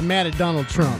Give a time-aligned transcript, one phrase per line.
[0.00, 0.98] I'm mad at Donald Trump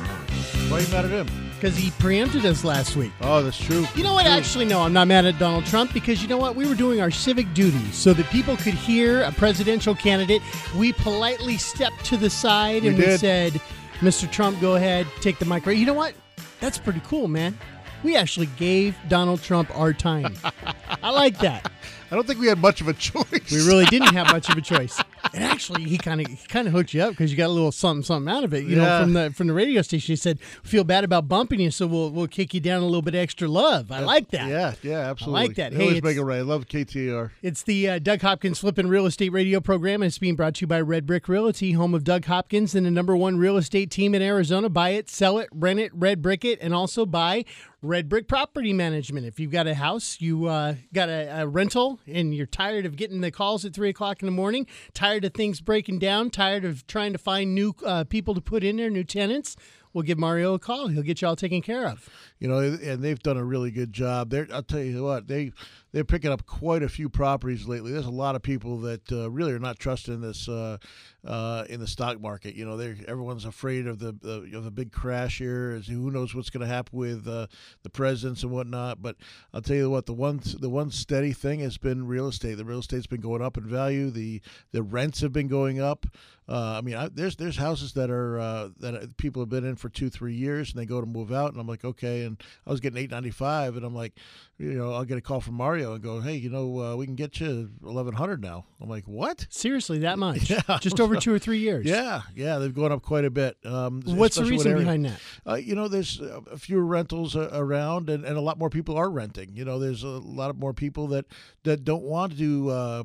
[0.69, 1.27] Why are you mad at him?
[1.55, 3.13] because he preempted us last week.
[3.23, 3.87] Oh, that's true.
[3.95, 4.27] You know what?
[4.27, 6.55] Actually, no, I'm not mad at Donald Trump because you know what?
[6.55, 10.43] We were doing our civic duty so that people could hear a presidential candidate.
[10.77, 13.21] We politely stepped to the side We and we did.
[13.21, 13.53] said,
[14.01, 14.31] Mr.
[14.31, 15.65] Trump, go ahead, take the mic.
[15.65, 16.13] You know what?
[16.61, 17.59] That's pretty cool, man.
[18.03, 20.35] We actually gave Donald Trump our time.
[21.03, 21.73] I like that.
[22.11, 23.51] I don't think we had much of a choice.
[23.51, 25.01] We really didn't have much of a choice.
[25.33, 27.53] And actually, he kind of he kind of hooked you up because you got a
[27.53, 28.65] little something something out of it.
[28.65, 31.71] You know, from the from the radio station, he said, "Feel bad about bumping you,
[31.71, 34.49] so we'll we'll kick you down a little bit extra love." I like that.
[34.49, 35.41] Yeah, yeah, absolutely.
[35.41, 35.73] I like that.
[35.73, 36.39] They Hey, always make it right.
[36.39, 37.31] I love KTR.
[37.43, 40.61] It's the uh, Doug Hopkins Flippin' Real Estate Radio program, and it's being brought to
[40.63, 43.91] you by Red Brick Realty, home of Doug Hopkins and the number one real estate
[43.91, 44.69] team in Arizona.
[44.69, 47.45] Buy it, sell it, rent it, Red Brick it, and also buy
[47.83, 49.25] Red Brick Property Management.
[49.27, 52.97] If you've got a house, you uh, got a, a rental, and you're tired of
[52.97, 56.65] getting the calls at three o'clock in the morning, tired of things breaking down, tired
[56.65, 59.57] of trying to find new uh, people to put in there, new tenants.
[59.93, 60.89] We'll give Mario a call.
[60.89, 62.09] He'll get you all taken care of.
[62.41, 64.31] You know, and they've done a really good job.
[64.31, 65.53] They're, I'll tell you what, they
[65.93, 67.93] they're picking up quite a few properties lately.
[67.93, 70.79] There's a lot of people that uh, really are not trusting this uh,
[71.25, 72.55] uh, in the stock market.
[72.55, 74.17] You know, they everyone's afraid of the,
[74.55, 75.79] of the big crash here.
[75.81, 77.49] Who knows what's going to happen with uh,
[77.83, 79.03] the presidents and whatnot.
[79.03, 79.17] But
[79.53, 82.55] I'll tell you what, the one the one steady thing has been real estate.
[82.55, 84.11] The real estate's been going up in value.
[84.11, 84.41] The
[84.73, 86.07] the rents have been going up.
[86.49, 89.77] Uh, I mean, I, there's there's houses that are uh, that people have been in
[89.77, 92.30] for two three years, and they go to move out, and I'm like, okay.
[92.31, 94.15] And I was getting eight ninety five, and I'm like,
[94.61, 97.07] you know, I'll get a call from Mario and go, hey, you know, uh, we
[97.07, 98.67] can get you eleven hundred now.
[98.79, 99.47] I'm like, what?
[99.49, 100.51] Seriously, that much?
[100.51, 100.61] Yeah.
[100.81, 101.87] Just over two or three years.
[101.91, 103.57] Yeah, yeah, they've gone up quite a bit.
[103.65, 105.21] Um, What's the reason behind that?
[105.47, 108.71] uh, you know, there's uh, a fewer rentals uh, around, and, and a lot more
[108.71, 109.51] people are renting.
[109.55, 111.25] You know, there's a lot of more people that,
[111.65, 113.03] that don't want to uh,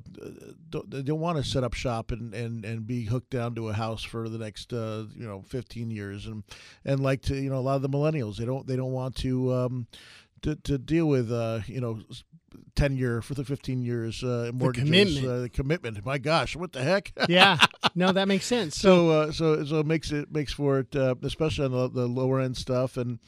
[0.70, 3.70] don't, they don't want to set up shop and, and, and be hooked down to
[3.70, 6.44] a house for the next uh, you know 15 years, and
[6.84, 9.16] and like to you know a lot of the millennials they don't they don't want
[9.18, 9.88] to um,
[10.46, 12.00] to, to deal with uh, you know.
[12.76, 15.26] 10 year for the 15 years uh, mortgages commitment.
[15.26, 17.58] uh, the commitment my gosh what the heck yeah,
[17.96, 18.76] no, that makes sense.
[18.78, 21.90] So, so uh, so so it makes it makes for it, uh, especially on the,
[21.90, 23.20] the lower end stuff, and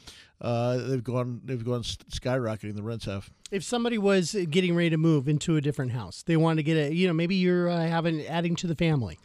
[0.41, 2.75] uh, they've gone they've gone skyrocketing.
[2.75, 3.29] The rents have.
[3.51, 6.77] if somebody was getting ready to move into a different house, they wanted to get
[6.77, 9.17] a, you know, maybe you're uh, having adding to the family,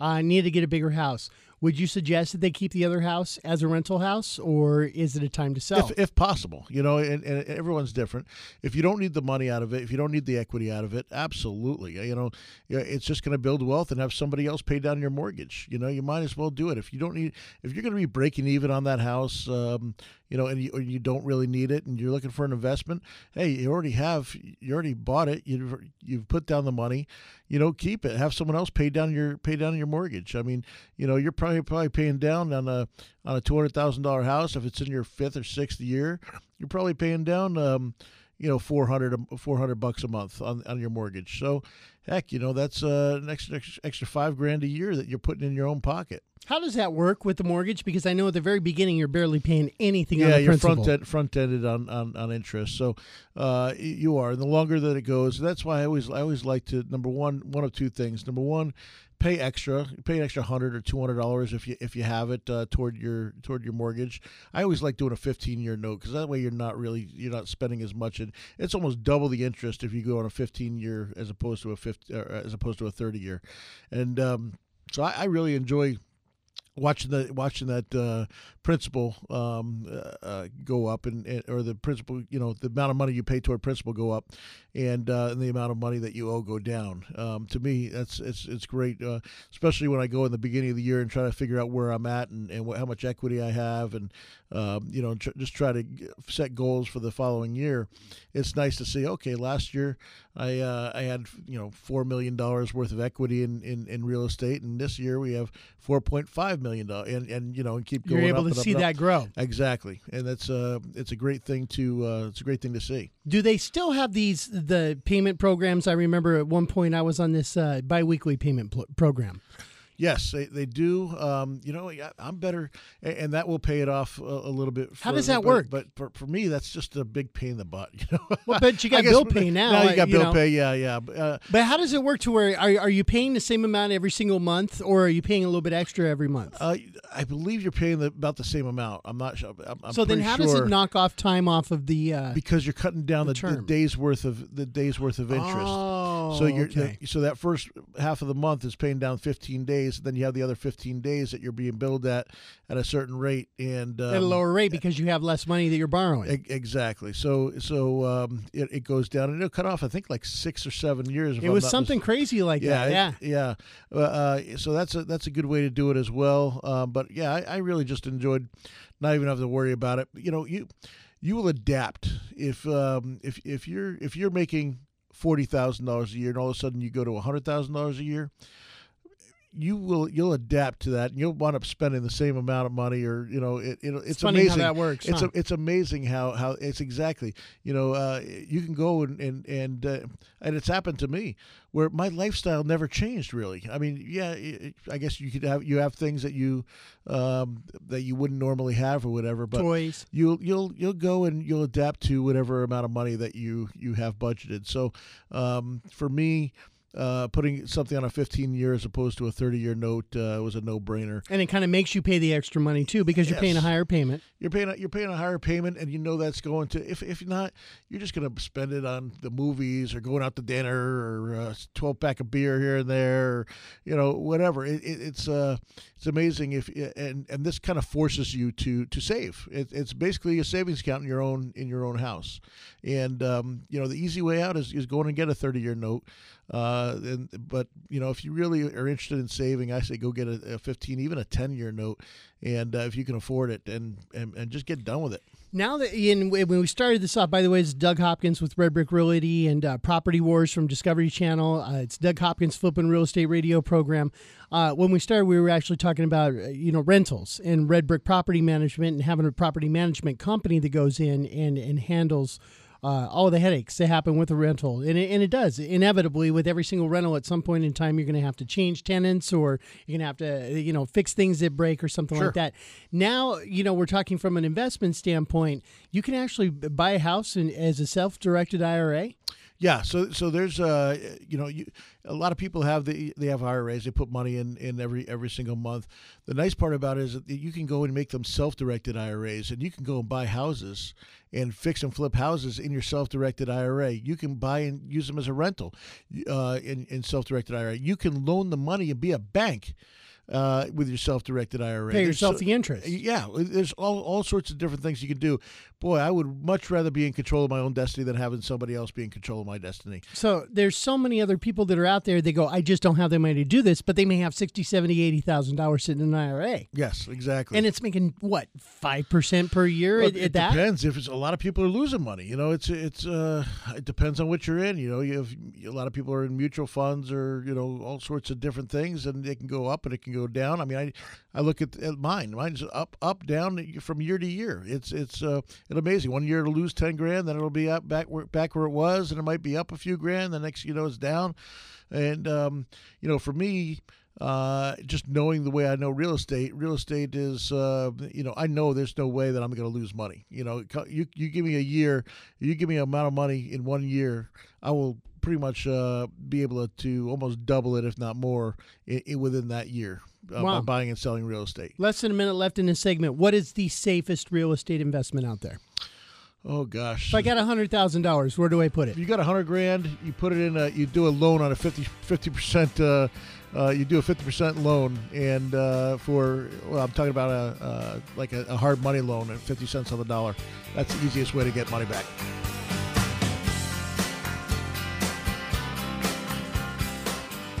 [0.00, 1.30] uh, need to get a bigger house.
[1.60, 5.16] Would you suggest that they keep the other house as a rental house, or is
[5.16, 5.90] it a time to sell?
[5.90, 8.26] If, if possible, you know, and, and everyone's different.
[8.62, 10.70] If you don't need the money out of it, if you don't need the equity
[10.70, 12.30] out of it, absolutely, you know,
[12.68, 15.66] it's just going to build wealth and have somebody else pay down your mortgage.
[15.70, 16.78] You know, you might as well do it.
[16.78, 17.32] If you don't need,
[17.62, 19.94] if you're going to be breaking even on that house, um,
[20.28, 23.02] you know, and you, you don't really need it, and you're looking for an investment,
[23.32, 25.42] hey, you already have, you already bought it.
[25.46, 27.08] You've you've put down the money.
[27.48, 28.16] You know, keep it.
[28.18, 30.36] Have someone else pay down your pay down your mortgage.
[30.36, 30.66] I mean,
[30.98, 32.88] you know, you're probably probably paying down on a
[33.24, 36.20] on a two hundred thousand dollar house if it's in your fifth or sixth year.
[36.58, 37.94] You're probably paying down, um,
[38.38, 41.38] you know, 400, 400 bucks a month on on your mortgage.
[41.38, 41.62] So,
[42.06, 45.46] heck, you know, that's uh, an extra extra five grand a year that you're putting
[45.46, 46.22] in your own pocket.
[46.46, 47.84] How does that work with the mortgage?
[47.84, 50.76] Because I know at the very beginning you're barely paying anything on Yeah, you're principal.
[50.76, 52.78] front end, front ended on, on, on interest.
[52.78, 52.96] So
[53.36, 54.30] uh, you are.
[54.30, 57.08] And the longer that it goes, that's why I always I always like to number
[57.10, 58.26] one one of two things.
[58.26, 58.72] Number one,
[59.18, 62.30] pay extra, pay an extra hundred or two hundred dollars if you if you have
[62.30, 64.20] it uh, toward your toward your mortgage.
[64.52, 67.32] I always like doing a fifteen year note because that way you're not really you're
[67.32, 70.30] not spending as much, and it's almost double the interest if you go on a
[70.30, 73.42] fifteen year as opposed to a fifty uh, as opposed to a thirty year,
[73.90, 74.54] and um,
[74.92, 75.96] so I, I really enjoy
[76.78, 78.26] watching the watching that uh,
[78.62, 82.90] principal um, uh, uh, go up and, and or the principal you know the amount
[82.90, 84.26] of money you pay toward principal go up
[84.74, 87.04] and, uh, and the amount of money that you owe go down.
[87.16, 89.20] Um, to me that's it's it's great uh,
[89.50, 91.70] especially when I go in the beginning of the year and try to figure out
[91.70, 94.12] where I'm at and, and what, how much equity I have and
[94.52, 95.84] um, you know tr- just try to
[96.28, 97.88] set goals for the following year.
[98.34, 99.98] It's nice to see okay last year
[100.38, 104.04] I uh, I had you know four million dollars worth of equity in, in, in
[104.04, 107.64] real estate and this year we have four point five million dollars and, and you
[107.64, 109.26] know and keep you're going able up to see that grow.
[109.36, 112.80] Exactly, and that's uh, it's a great thing to uh, it's a great thing to
[112.80, 113.10] see.
[113.26, 115.86] Do they still have these the payment programs?
[115.86, 119.40] I remember at one point I was on this uh, biweekly payment pl- program.
[119.98, 121.08] Yes, they, they do.
[121.18, 121.90] Um, you know,
[122.20, 122.70] I'm better,
[123.02, 124.90] and, that will pay it off a, a little bit.
[125.00, 125.70] How does that but, work?
[125.70, 127.90] But for, for me, that's just a big pain in the butt.
[127.98, 128.36] You know.
[128.46, 129.72] Well, but you got bill pay now.
[129.72, 130.32] Now you got you bill know.
[130.32, 130.48] pay.
[130.48, 130.96] Yeah, yeah.
[130.98, 132.20] Uh, but how does it work?
[132.20, 135.20] To where are are you paying the same amount every single month, or are you
[135.20, 136.56] paying a little bit extra every month?
[136.60, 136.76] Uh,
[137.12, 139.02] I believe you're paying the, about the same amount.
[139.04, 139.54] I'm not sure.
[139.66, 142.14] I'm, I'm so then, how sure does it knock off time off of the?
[142.14, 145.32] Uh, because you're cutting down the, the, the, days worth of the days worth of
[145.32, 145.56] interest.
[145.58, 146.98] Oh, so you're okay.
[147.04, 147.68] so that first
[147.98, 149.87] half of the month is paying down 15 days.
[149.96, 152.28] Then you have the other 15 days that you're being billed at
[152.68, 155.70] at a certain rate and um, at a lower rate because you have less money
[155.70, 156.30] that you're borrowing.
[156.30, 157.12] E- exactly.
[157.12, 159.82] So so um, it, it goes down and it'll cut off.
[159.82, 161.38] I think like six or seven years.
[161.38, 162.92] it was not something mis- crazy like yeah, that.
[162.92, 163.12] Yeah.
[163.20, 163.54] it- yeah.
[163.90, 166.60] Uh, uh, so that's a that's a good way to do it as well.
[166.62, 168.48] Um, but yeah, I, I really just enjoyed
[169.00, 170.08] not even having to worry about it.
[170.14, 170.68] You know, you
[171.20, 174.78] you will adapt if um, if if you're if you're making
[175.12, 177.74] forty thousand dollars a year and all of a sudden you go to hundred thousand
[177.74, 178.30] dollars a year
[179.56, 182.72] you will you'll adapt to that and you'll wind up spending the same amount of
[182.72, 185.06] money or you know it, it it's, It's funny amazing how that works.
[185.06, 185.28] it's huh?
[185.34, 189.46] a, it's amazing how how it's exactly you know uh, you can go and and
[189.48, 190.00] and uh,
[190.42, 191.34] and it's happened to me
[191.70, 195.64] where my lifestyle never changed really I mean yeah it, I guess you could have
[195.64, 196.64] you have things that you
[197.06, 200.04] um, that you wouldn't normally have or whatever but Toys.
[200.10, 203.94] you'll you'll you'll go and you'll adapt to whatever amount of money that you you
[203.94, 204.92] have budgeted so
[205.32, 206.52] um, for me
[206.98, 210.40] uh, putting something on a 15 year as opposed to a 30 year note uh,
[210.42, 211.22] was a no brainer.
[211.30, 213.60] And it kind of makes you pay the extra money too because you're paying a
[213.60, 214.22] higher payment.
[214.40, 217.02] You're paying a, you're paying a higher payment, and you know that's going to if
[217.02, 217.52] if not,
[217.88, 221.34] you're just going to spend it on the movies or going out to dinner or
[221.34, 223.46] a 12 pack of beer here and there, or,
[223.84, 224.66] you know whatever.
[224.66, 225.56] It, it, it's uh
[225.96, 229.48] it's amazing if and and this kind of forces you to to save.
[229.52, 232.40] It, it's basically a savings account in your own in your own house,
[232.82, 235.60] and um, you know the easy way out is, is going and get a 30
[235.60, 236.04] year note.
[236.50, 240.12] Uh, and but you know if you really are interested in saving, I say go
[240.12, 242.00] get a, a 15, even a 10 year note,
[242.42, 245.22] and uh, if you can afford it, and, and and just get done with it.
[245.52, 248.56] Now that Ian, when we started this off, by the way, it's Doug Hopkins with
[248.58, 251.62] Red Brick Realty and uh, Property Wars from Discovery Channel.
[251.62, 254.12] Uh, it's Doug Hopkins Flipping Real Estate Radio program.
[254.52, 257.86] Uh, when we started, we were actually talking about uh, you know rentals and Red
[257.86, 262.38] Brick Property Management and having a property management company that goes in and and handles.
[262.80, 266.30] Uh, all the headaches that happen with a rental, and it, and it does inevitably
[266.30, 267.16] with every single rental.
[267.16, 270.00] At some point in time, you're going to have to change tenants, or you're going
[270.00, 270.16] to have
[270.52, 272.26] to, you know, fix things that break or something Sure.
[272.28, 272.54] like that.
[272.92, 275.64] Now, you know, we're talking from an investment standpoint.
[275.90, 279.10] You can actually buy a house in, as a self-directed IRA.
[279.60, 281.66] Yeah, so so there's uh you know you,
[282.04, 285.06] a lot of people have the they have IRAs they put money in in every
[285.08, 285.88] every single month.
[286.26, 289.50] The nice part about it is that you can go and make them self-directed IRAs
[289.50, 290.94] and you can go and buy houses
[291.32, 293.90] and fix and flip houses in your self-directed IRA.
[293.90, 295.74] You can buy and use them as a rental
[296.28, 297.74] uh, in in self-directed IRA.
[297.76, 299.74] You can loan the money and be a bank.
[300.30, 302.86] Uh, with your self-directed IRA, Pay yourself so- the interest.
[302.86, 305.40] yeah, there's all, all sorts of different things you can do.
[305.80, 308.74] Boy, I would much rather be in control of my own destiny than having somebody
[308.74, 310.02] else be in control of my destiny.
[310.12, 312.20] So there's so many other people that are out there.
[312.20, 314.34] They go, I just don't have the money to do this, but they may have
[314.34, 317.56] sixty, seventy, eighty thousand dollars sitting in an IRA, Yes, exactly.
[317.56, 320.50] and it's making what five percent per year Well, at, it that.
[320.50, 320.84] depends.
[320.84, 323.44] If it's a lot of people are losing money, you know, it's it's uh,
[323.76, 324.76] it depends on what you're in.
[324.78, 325.32] You know, you have
[325.64, 328.68] a lot of people are in mutual funds or you know all sorts of different
[328.68, 330.60] things, and it can go up and it can go down.
[330.60, 330.92] I mean, I
[331.34, 332.32] I look at, at mine.
[332.32, 334.62] Mine's up up down from year to year.
[334.66, 336.10] It's it's uh, it's amazing.
[336.10, 338.70] One year it'll lose ten grand, then it'll be up back where back where it
[338.70, 340.32] was, and it might be up a few grand.
[340.32, 341.34] The next you know it's down,
[341.90, 342.66] and um,
[343.00, 343.80] you know for me.
[344.20, 348.34] Uh, just knowing the way I know real estate, real estate is, uh, you know,
[348.36, 350.26] I know there's no way that I'm going to lose money.
[350.28, 352.04] You know, you you give me a year,
[352.40, 354.28] you give me an amount of money in one year,
[354.60, 358.56] I will pretty much uh, be able to, almost double it, if not more,
[358.88, 360.00] i i within that year
[360.34, 360.60] uh, Wow.
[360.60, 361.72] by buying and selling real estate.
[361.78, 363.14] Less than a minute left in this segment.
[363.14, 365.58] What is the safest real estate investment out there?
[366.44, 367.08] Oh gosh.
[367.08, 368.96] If I got hundred thousand dollars, where do I put it?
[368.96, 371.50] you got a hundred grand, you put it in a, you do a loan on
[371.52, 372.80] a 50 percent.
[372.80, 373.08] Uh,
[373.56, 377.64] uh, you do a fifty percent loan, and uh, for well, I'm talking about a
[377.64, 380.36] uh, like a, a hard money loan at fifty cents on the dollar.
[380.76, 382.04] That's the easiest way to get money back.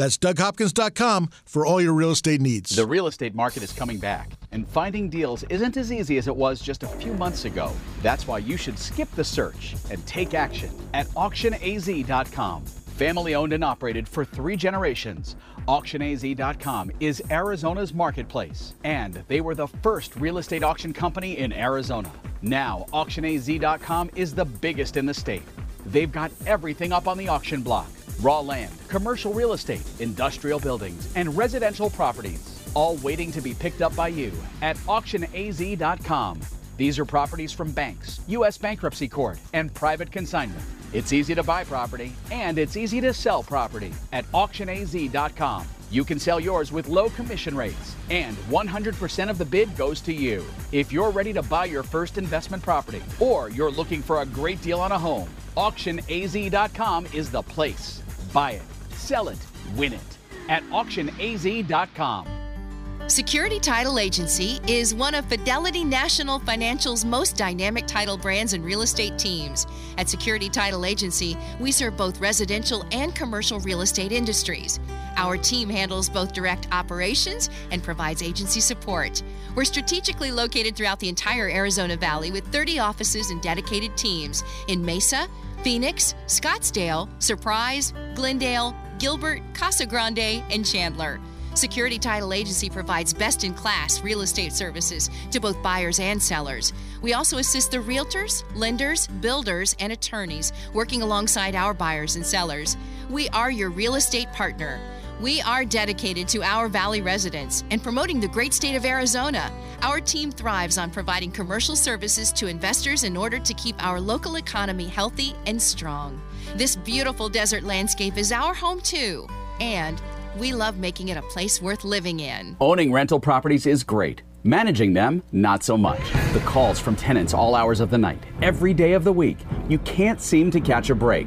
[0.00, 2.74] That's DougHopkins.com for all your real estate needs.
[2.74, 6.34] The real estate market is coming back, and finding deals isn't as easy as it
[6.34, 7.70] was just a few months ago.
[8.00, 12.64] That's why you should skip the search and take action at AuctionAZ.com.
[12.64, 15.36] Family owned and operated for three generations,
[15.68, 22.10] AuctionAZ.com is Arizona's marketplace, and they were the first real estate auction company in Arizona.
[22.40, 25.42] Now, AuctionAZ.com is the biggest in the state.
[25.90, 27.88] They've got everything up on the auction block
[28.20, 33.80] raw land, commercial real estate, industrial buildings, and residential properties, all waiting to be picked
[33.80, 34.30] up by you
[34.60, 36.40] at AuctionAZ.com.
[36.76, 38.58] These are properties from banks, U.S.
[38.58, 40.62] bankruptcy court, and private consignment.
[40.92, 45.66] It's easy to buy property and it's easy to sell property at auctionaz.com.
[45.90, 50.12] You can sell yours with low commission rates and 100% of the bid goes to
[50.12, 50.44] you.
[50.72, 54.60] If you're ready to buy your first investment property or you're looking for a great
[54.62, 58.02] deal on a home, auctionaz.com is the place.
[58.32, 59.38] Buy it, sell it,
[59.76, 62.26] win it at auctionaz.com.
[63.10, 68.82] Security Title Agency is one of Fidelity National Financial's most dynamic title brands and real
[68.82, 69.66] estate teams.
[69.98, 74.78] At Security Title Agency, we serve both residential and commercial real estate industries.
[75.20, 79.22] Our team handles both direct operations and provides agency support.
[79.54, 84.82] We're strategically located throughout the entire Arizona Valley with 30 offices and dedicated teams in
[84.82, 85.28] Mesa,
[85.62, 91.20] Phoenix, Scottsdale, Surprise, Glendale, Gilbert, Casa Grande, and Chandler.
[91.52, 96.72] Security Title Agency provides best in class real estate services to both buyers and sellers.
[97.02, 102.78] We also assist the realtors, lenders, builders, and attorneys working alongside our buyers and sellers.
[103.10, 104.80] We are your real estate partner.
[105.20, 109.52] We are dedicated to our Valley residents and promoting the great state of Arizona.
[109.82, 114.36] Our team thrives on providing commercial services to investors in order to keep our local
[114.36, 116.22] economy healthy and strong.
[116.56, 119.28] This beautiful desert landscape is our home too.
[119.60, 120.00] And
[120.38, 122.56] we love making it a place worth living in.
[122.58, 124.22] Owning rental properties is great.
[124.42, 126.00] Managing them, not so much.
[126.32, 129.36] The calls from tenants all hours of the night, every day of the week.
[129.68, 131.26] You can't seem to catch a break.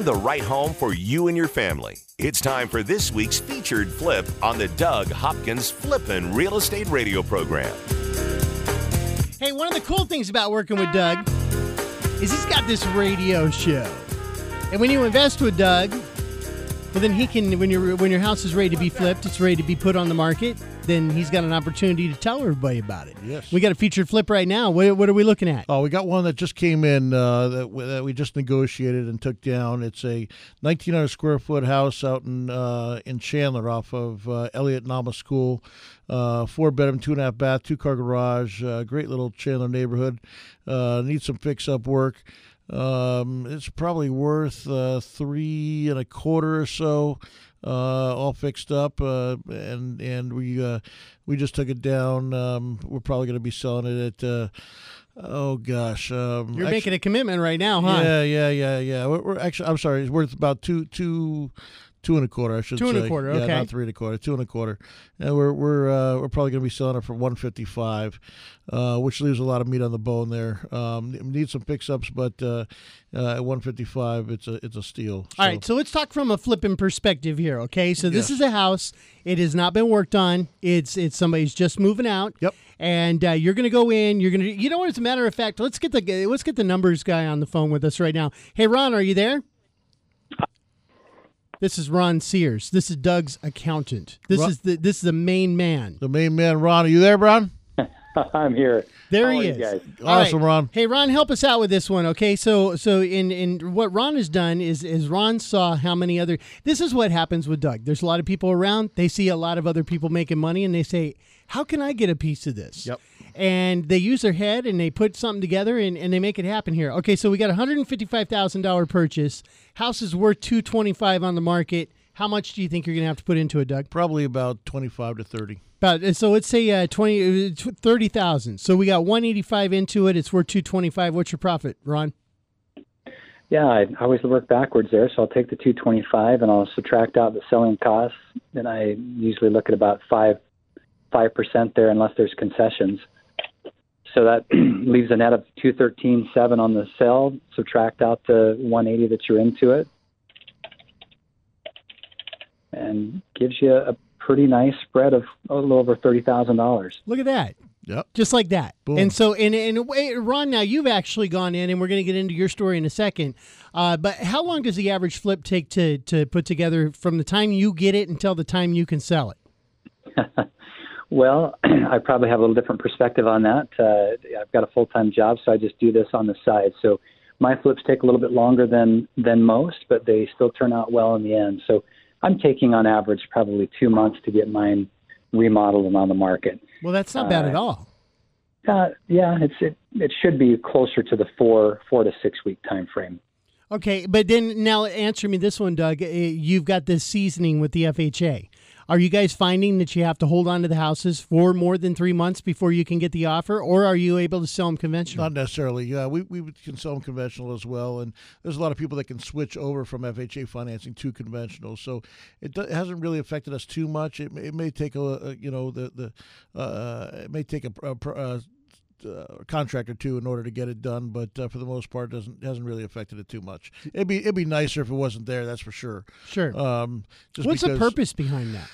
[0.00, 1.98] Find the right home for you and your family.
[2.16, 7.22] It's time for this week's featured flip on the Doug Hopkins Flippin' Real Estate Radio
[7.22, 7.76] program.
[9.38, 11.28] Hey, one of the cool things about working with Doug
[12.22, 13.94] is he's got this radio show.
[14.72, 15.90] And when you invest with Doug,
[16.92, 19.40] well then he can when your when your house is ready to be flipped, it's
[19.40, 22.78] ready to be put on the market, then he's got an opportunity to tell everybody
[22.80, 23.16] about it.
[23.24, 23.52] Yes.
[23.52, 24.70] We got a featured flip right now.
[24.70, 25.66] What, what are we looking at?
[25.68, 29.06] Oh, we got one that just came in uh, that, w- that we just negotiated
[29.06, 29.82] and took down.
[29.82, 30.26] It's a
[30.62, 35.12] 1,900 square foot house out in uh, in Chandler off of uh, Elliot and Alma
[35.12, 35.62] School.
[36.08, 38.64] Uh, four bedroom, two and a half bath, two car garage.
[38.64, 40.18] Uh, great little Chandler neighborhood.
[40.66, 42.22] Uh, needs some fix up work.
[42.72, 47.18] Um, it's probably worth uh, three and a quarter or so,
[47.64, 50.78] uh, all fixed up, uh, and and we uh,
[51.26, 52.32] we just took it down.
[52.32, 54.28] Um, we're probably going to be selling it at.
[54.28, 54.48] Uh,
[55.22, 58.00] Oh gosh, um, You're actu- making a commitment right now, huh?
[58.02, 59.06] yeah, yeah, yeah, yeah.
[59.06, 61.50] We're, we're actually, I'm sorry, it's worth about two, two,
[62.02, 62.96] Two and a quarter, I should Two say.
[62.96, 63.54] and a quarter, Yeah, okay.
[63.54, 64.16] not three and a quarter.
[64.16, 64.78] Two and a quarter.
[65.18, 68.18] And we're we're uh, we're probably going to be selling it for one fifty five,
[68.72, 70.66] uh, which leaves a lot of meat on the bone there.
[70.74, 72.64] Um, need some fix ups, but uh,
[73.14, 75.26] uh, at one fifty five, it's a it's a steal.
[75.38, 77.92] All right, so let's talk from a flipping perspective here, okay?
[77.92, 78.36] So this Yes.
[78.36, 78.92] is a house.
[79.26, 80.48] It has not been worked on.
[80.62, 82.34] It's it's somebody's just moving out.
[82.40, 82.54] Yep.
[82.78, 84.20] And uh, you're going to go in.
[84.20, 84.50] You're going to.
[84.50, 84.88] You know what?
[84.88, 87.46] As a matter of fact, let's get the let's get the numbers guy on the
[87.46, 88.30] phone with us right now.
[88.54, 89.42] Hey, Ron, are you there?
[91.60, 92.70] This is Ron Sears.
[92.70, 94.18] This is Doug's accountant.
[94.28, 95.98] This Ron- is the this is the main man.
[96.00, 97.50] the main man, Ron, are you there, Ron?
[98.34, 98.84] I'm here.
[99.10, 99.56] There How he is.
[99.58, 99.80] guys?
[100.00, 100.26] All right.
[100.26, 100.70] Awesome, Ron.
[100.72, 102.34] Hey, Ron, help us out with this one, okay?
[102.34, 106.38] So, so in in what Ron has done is is Ron saw how many other.
[106.64, 107.84] This is what happens with Doug.
[107.84, 108.90] There's a lot of people around.
[108.94, 111.14] They see a lot of other people making money, and they say,
[111.48, 113.00] "How can I get a piece of this?" Yep.
[113.34, 116.44] And they use their head and they put something together and, and they make it
[116.44, 116.92] happen here.
[116.92, 119.42] Okay, so we got a hundred and fifty five thousand dollar purchase.
[119.74, 121.90] House is worth two twenty five on the market.
[122.14, 123.90] How much do you think you're going to have to put into it, Doug?
[123.90, 125.60] Probably about twenty five to thirty.
[125.80, 128.58] About uh, so let's say uh, 20 uh, 30,000.
[128.58, 130.16] So we got 185 into it.
[130.16, 131.14] It's worth 225.
[131.14, 132.12] What's your profit, Ron?
[133.48, 135.10] Yeah, I I always work backwards there.
[135.16, 138.16] So I'll take the 225 and I'll subtract out the selling costs.
[138.54, 140.36] And I usually look at about five
[141.10, 143.00] five percent there, unless there's concessions.
[144.14, 147.36] So that leaves a net of 213.7 on the sell.
[147.54, 149.88] Subtract out the 180 that you're into it,
[152.72, 157.00] and gives you a pretty nice spread of a little over thirty thousand dollars.
[157.06, 157.56] Look at that.
[157.84, 158.08] Yep.
[158.14, 158.76] Just like that.
[158.84, 158.98] Boom.
[158.98, 161.98] And so, in, in a way, Ron, now you've actually gone in, and we're going
[161.98, 163.34] to get into your story in a second.
[163.74, 167.24] Uh, but how long does the average flip take to, to put together from the
[167.24, 169.38] time you get it until the time you can sell it?
[171.10, 173.68] Well, I probably have a little different perspective on that.
[173.78, 176.72] Uh, I've got a full time job, so I just do this on the side.
[176.82, 177.00] So
[177.40, 180.92] my flips take a little bit longer than than most, but they still turn out
[180.92, 181.62] well in the end.
[181.66, 181.84] So
[182.22, 184.88] I'm taking on average probably two months to get mine
[185.32, 186.60] remodeled and on the market.
[186.82, 187.86] Well, that's not bad Uh, at all.
[188.68, 192.58] Uh, yeah, it's it, it should be closer to the four four to six week
[192.68, 193.18] time frame.
[193.72, 196.02] Okay, but then now answer me this one, Doug.
[196.02, 198.49] Uh, You've got this seasoning with the FHA.
[198.90, 201.78] Are you guys finding that you have to hold on to the houses for more
[201.78, 204.66] than three months before you can get the offer, or are you able to sell
[204.66, 205.26] them conventional?
[205.26, 205.84] Not necessarily.
[205.84, 208.96] Yeah, we, we can sell them conventional as well, and there's a lot of people
[208.96, 211.76] that can switch over from FHA financing to conventional.
[211.76, 212.02] So
[212.40, 214.18] it, do, it hasn't really affected us too much.
[214.18, 217.72] It, it may take a, a you know the the uh, it may take a,
[217.86, 218.40] a, pr-
[219.04, 221.90] uh contract or two in order to get it done, but uh, for the most
[221.90, 223.72] part, doesn't hasn't really affected it too much.
[223.92, 225.46] It'd be it'd be nicer if it wasn't there.
[225.46, 226.04] That's for sure.
[226.26, 226.56] Sure.
[226.58, 228.68] Um, just What's the purpose behind that?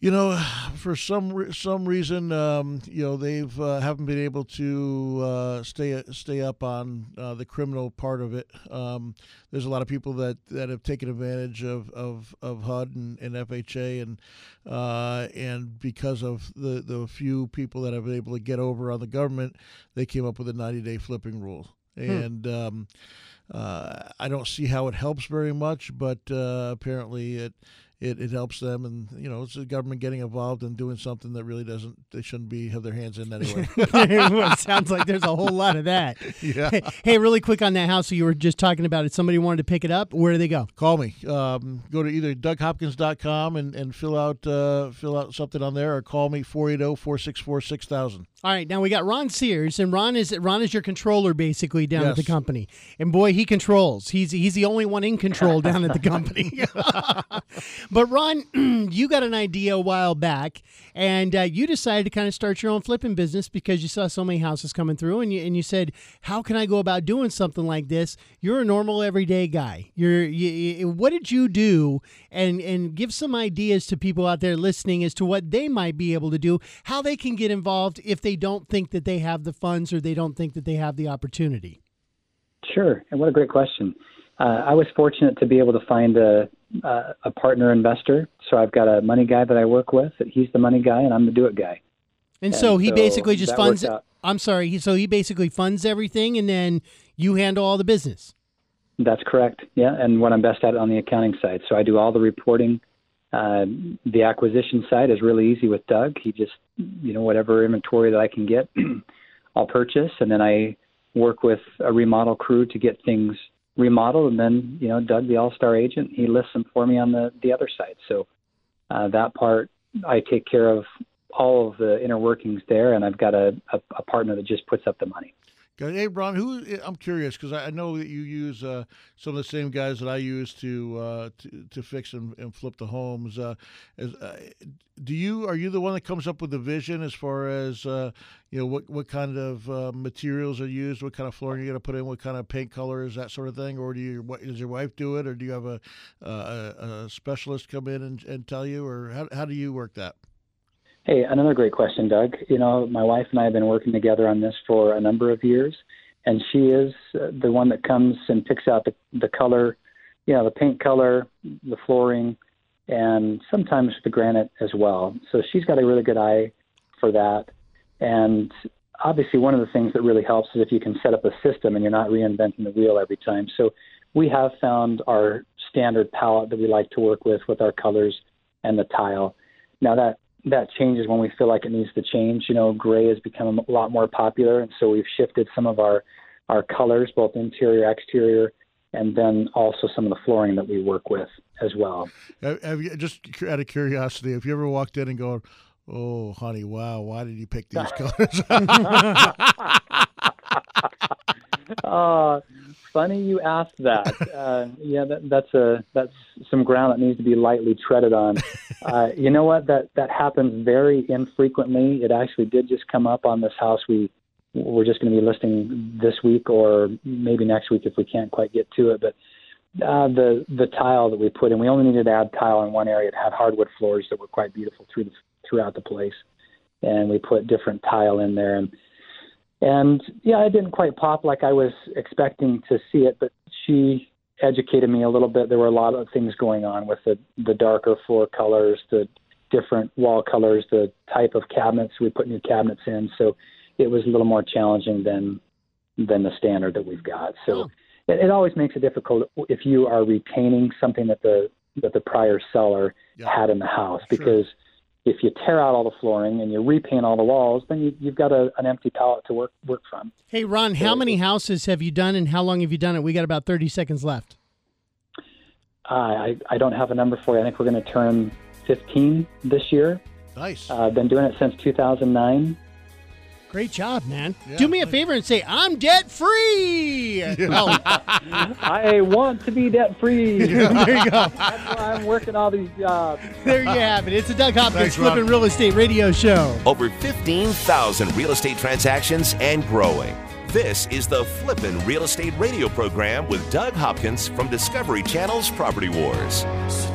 [0.00, 0.40] You know,
[0.76, 5.62] for some re- some reason, um, you know, they've uh, haven't been able to uh,
[5.62, 8.50] stay stay up on uh, the criminal part of it.
[8.70, 9.14] Um,
[9.50, 13.18] there's a lot of people that, that have taken advantage of, of, of HUD and,
[13.18, 14.20] and FHA, and
[14.66, 18.92] uh, and because of the, the few people that have been able to get over
[18.92, 19.56] on the government,
[19.94, 21.68] they came up with a 90 day flipping rule.
[21.96, 22.86] And um,
[23.52, 27.54] uh, I don't see how it helps very much, but uh, apparently it,
[28.00, 31.32] it it helps them, and you know it's the government getting involved and doing something
[31.32, 33.68] that really doesn't they shouldn't be have their hands in anyway.
[33.92, 36.16] well, it sounds like there's a whole lot of that.
[36.42, 36.70] yeah.
[36.70, 39.04] Hey, hey, really quick on that house you were just talking about.
[39.04, 40.68] If somebody wanted to pick it up, where do they go?
[40.76, 41.16] Call me.
[41.26, 45.96] Um, go to either DougHopkins.com and, and fill out uh, fill out something on there,
[45.96, 48.26] or call me 480-464-6000.
[48.44, 51.88] All right, now we got Ron Sears, and Ron is Ron is your controller basically
[51.88, 54.10] down at the company, and boy, he controls.
[54.10, 56.52] He's he's the only one in control down at the company.
[57.90, 58.44] but Ron,
[58.92, 60.62] you got an idea a while back,
[60.94, 64.06] and uh, you decided to kind of start your own flipping business because you saw
[64.06, 67.04] so many houses coming through, and you and you said, "How can I go about
[67.04, 69.90] doing something like this?" You're a normal everyday guy.
[69.94, 74.40] You're you, you- what did you do, and and give some ideas to people out
[74.40, 77.50] there listening as to what they might be able to do, how they can get
[77.50, 80.64] involved if they don't think that they have the funds or they don't think that
[80.64, 81.82] they have the opportunity.
[82.74, 83.94] Sure, and what a great question.
[84.40, 86.48] Uh, I was fortunate to be able to find a,
[86.82, 88.28] a a partner investor.
[88.50, 90.12] So I've got a money guy that I work with.
[90.18, 91.80] That he's the money guy, and I'm the do it guy.
[92.40, 93.84] And And so he so basically just funds.
[94.22, 94.68] I'm sorry.
[94.68, 96.82] He, so he basically funds everything, and then
[97.16, 98.34] you handle all the business.
[98.98, 99.62] That's correct.
[99.74, 101.60] Yeah, and what I'm best at on the accounting side.
[101.68, 102.80] So I do all the reporting.
[103.32, 103.66] Uh,
[104.06, 106.16] the acquisition side is really easy with Doug.
[106.20, 108.68] He just, you know, whatever inventory that I can get,
[109.56, 110.76] I'll purchase, and then I
[111.14, 113.36] work with a remodel crew to get things
[113.78, 117.12] remodeled, and then you know, Doug, the all-star agent, he lists them for me on
[117.12, 117.96] the the other side.
[118.08, 118.26] So
[118.90, 119.70] uh, that part,
[120.06, 120.84] I take care of
[121.30, 124.66] all of the inner workings there, and I've got a, a, a partner that just
[124.66, 125.34] puts up the money.
[125.78, 128.84] Hey, Ron, who I'm curious because I know that you use uh,
[129.16, 132.52] some of the same guys that I use to uh, to, to fix and, and,
[132.52, 133.38] flip the homes.
[133.38, 133.54] Uh,
[134.00, 134.32] uh,
[135.04, 137.86] do you are you the one that comes up with the vision as far as
[137.86, 138.10] uh,
[138.50, 141.72] you know what what kind of uh, materials are used, what kind of flooring you're
[141.72, 144.00] going to put in, what kind of paint colors, that sort of thing, or do
[144.00, 145.80] you what, does your wife do it, or do you have a,
[146.22, 149.94] a, a specialist come in and, and tell you, or how how do you work
[149.94, 150.16] that?
[151.08, 152.34] Hey, another great question, Doug.
[152.50, 155.30] You know, my wife and I have been working together on this for a number
[155.30, 155.74] of years,
[156.26, 159.78] and she is uh, the one that comes and picks out the, the color,
[160.26, 162.36] you know, the paint color, the flooring,
[162.88, 165.16] and sometimes the granite as well.
[165.32, 166.52] So she's got a really good eye
[167.00, 167.46] for that.
[168.00, 168.52] And
[169.02, 171.30] obviously, one of the things that really helps is if you can set up a
[171.42, 173.46] system and you're not reinventing the wheel every time.
[173.56, 173.70] So
[174.12, 178.14] we have found our standard palette that we like to work with with our colors
[178.62, 179.34] and the tile.
[179.80, 182.44] Now that that changes when we feel like it needs to change.
[182.48, 185.78] You know, gray has become a lot more popular, and so we've shifted some of
[185.78, 186.04] our
[186.48, 188.52] our colors, both interior, exterior,
[188.92, 191.28] and then also some of the flooring that we work with
[191.60, 192.08] as well.
[192.42, 195.42] Have you just out of curiosity, have you ever walked in and go,
[195.86, 198.42] "Oh, honey, wow, why did you pick these colors?"
[201.84, 202.40] uh,
[202.92, 204.14] funny you asked that.
[204.38, 206.12] Uh, yeah, that, that's a that's
[206.48, 208.36] some ground that needs to be lightly treaded on.
[208.80, 209.66] Uh, you know what?
[209.66, 212.04] That that happens very infrequently.
[212.04, 214.08] It actually did just come up on this house we
[214.54, 218.30] we're just going to be listing this week or maybe next week if we can't
[218.30, 219.00] quite get to it.
[219.00, 219.14] But
[219.84, 222.72] uh, the the tile that we put in, we only needed to add tile in
[222.72, 223.08] one area.
[223.08, 225.12] It had hardwood floors that were quite beautiful through the,
[225.48, 226.14] throughout the place,
[226.82, 228.72] and we put different tile in there and
[229.60, 233.32] and yeah, it didn't quite pop like I was expecting to see it, but
[233.66, 234.08] she
[234.40, 235.48] educated me a little bit.
[235.48, 239.08] There were a lot of things going on with the the darker floor colors, the
[239.50, 243.10] different wall colors, the type of cabinets we put new cabinets in.
[243.18, 243.36] So
[243.78, 245.40] it was a little more challenging than
[245.96, 247.34] than the standard that we've got.
[247.46, 247.70] So oh.
[248.06, 251.50] it, it always makes it difficult if you are retaining something that the
[251.82, 253.28] that the prior seller yeah.
[253.34, 254.44] had in the house because
[255.08, 258.06] if you tear out all the flooring and you repaint all the walls, then you,
[258.06, 260.12] have got a, an empty palette to work work from.
[260.26, 263.02] Hey, Ron, how many houses have you done, and how long have you done it?
[263.02, 264.36] We got about thirty seconds left.
[265.90, 267.40] Uh, I I don't have a number for you.
[267.40, 268.30] I think we're going to turn
[268.66, 270.00] fifteen this year.
[270.36, 270.70] Nice.
[270.70, 272.56] I've uh, been doing it since two thousand nine.
[273.50, 274.34] Great job, man.
[274.46, 274.56] Yeah.
[274.58, 277.20] Do me a favor and say, I'm debt free.
[277.20, 277.34] Yeah.
[277.50, 277.78] Oh.
[278.60, 280.38] I want to be debt free.
[280.46, 281.28] there you go.
[281.28, 283.22] That's why I'm working all these jobs.
[283.44, 284.12] There you have it.
[284.12, 286.58] It's a Doug Hopkins Flipping Real Estate Radio Show.
[286.66, 290.14] Over 15,000 real estate transactions and growing.
[290.48, 295.88] This is the Flippin' Real Estate Radio program with Doug Hopkins from Discovery Channel's Property
[295.88, 296.44] Wars.
[296.68, 296.94] So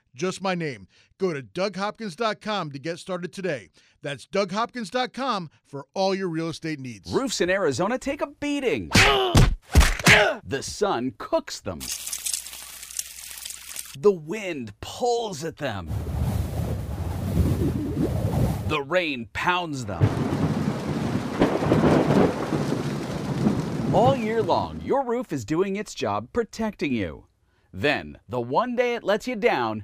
[0.15, 0.87] just my name.
[1.17, 3.69] Go to DougHopkins.com to get started today.
[4.01, 7.11] That's DougHopkins.com for all your real estate needs.
[7.11, 8.89] Roofs in Arizona take a beating.
[10.43, 11.79] the sun cooks them.
[13.99, 15.89] The wind pulls at them.
[18.67, 20.01] The rain pounds them.
[23.93, 27.25] All year long, your roof is doing its job protecting you.
[27.73, 29.83] Then, the one day it lets you down,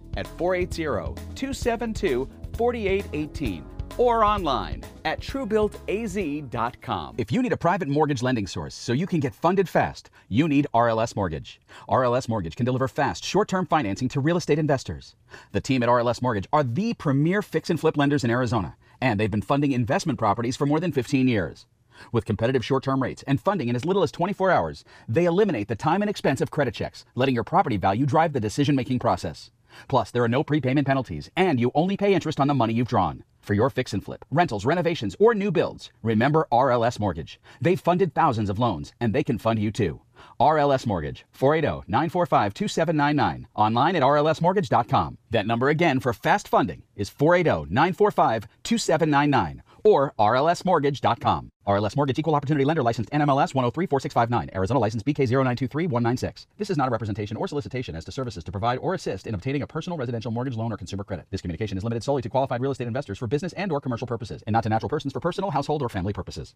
[0.15, 3.65] at 480 272 4818
[3.97, 7.15] or online at truebuiltaz.com.
[7.17, 10.47] If you need a private mortgage lending source so you can get funded fast, you
[10.47, 11.59] need RLS Mortgage.
[11.89, 15.15] RLS Mortgage can deliver fast, short term financing to real estate investors.
[15.51, 19.19] The team at RLS Mortgage are the premier fix and flip lenders in Arizona, and
[19.19, 21.65] they've been funding investment properties for more than 15 years.
[22.11, 25.67] With competitive short term rates and funding in as little as 24 hours, they eliminate
[25.67, 28.99] the time and expense of credit checks, letting your property value drive the decision making
[28.99, 29.51] process.
[29.87, 32.87] Plus, there are no prepayment penalties, and you only pay interest on the money you've
[32.87, 33.23] drawn.
[33.41, 37.39] For your fix and flip, rentals, renovations, or new builds, remember RLS Mortgage.
[37.59, 40.01] They've funded thousands of loans, and they can fund you too.
[40.39, 43.47] RLS Mortgage, 480 945 2799.
[43.55, 45.17] Online at rlsmortgage.com.
[45.31, 51.51] That number again for fast funding is 480 945 2799 or rlsmortgage.com.
[51.67, 54.55] RLS Mortgage Equal Opportunity Lender Licensed NMLS 1034659.
[54.55, 56.47] Arizona License BK0923196.
[56.57, 59.35] This is not a representation or solicitation as to services to provide or assist in
[59.35, 61.27] obtaining a personal residential mortgage loan or consumer credit.
[61.29, 64.07] This communication is limited solely to qualified real estate investors for business and or commercial
[64.07, 66.55] purposes and not to natural persons for personal, household, or family purposes.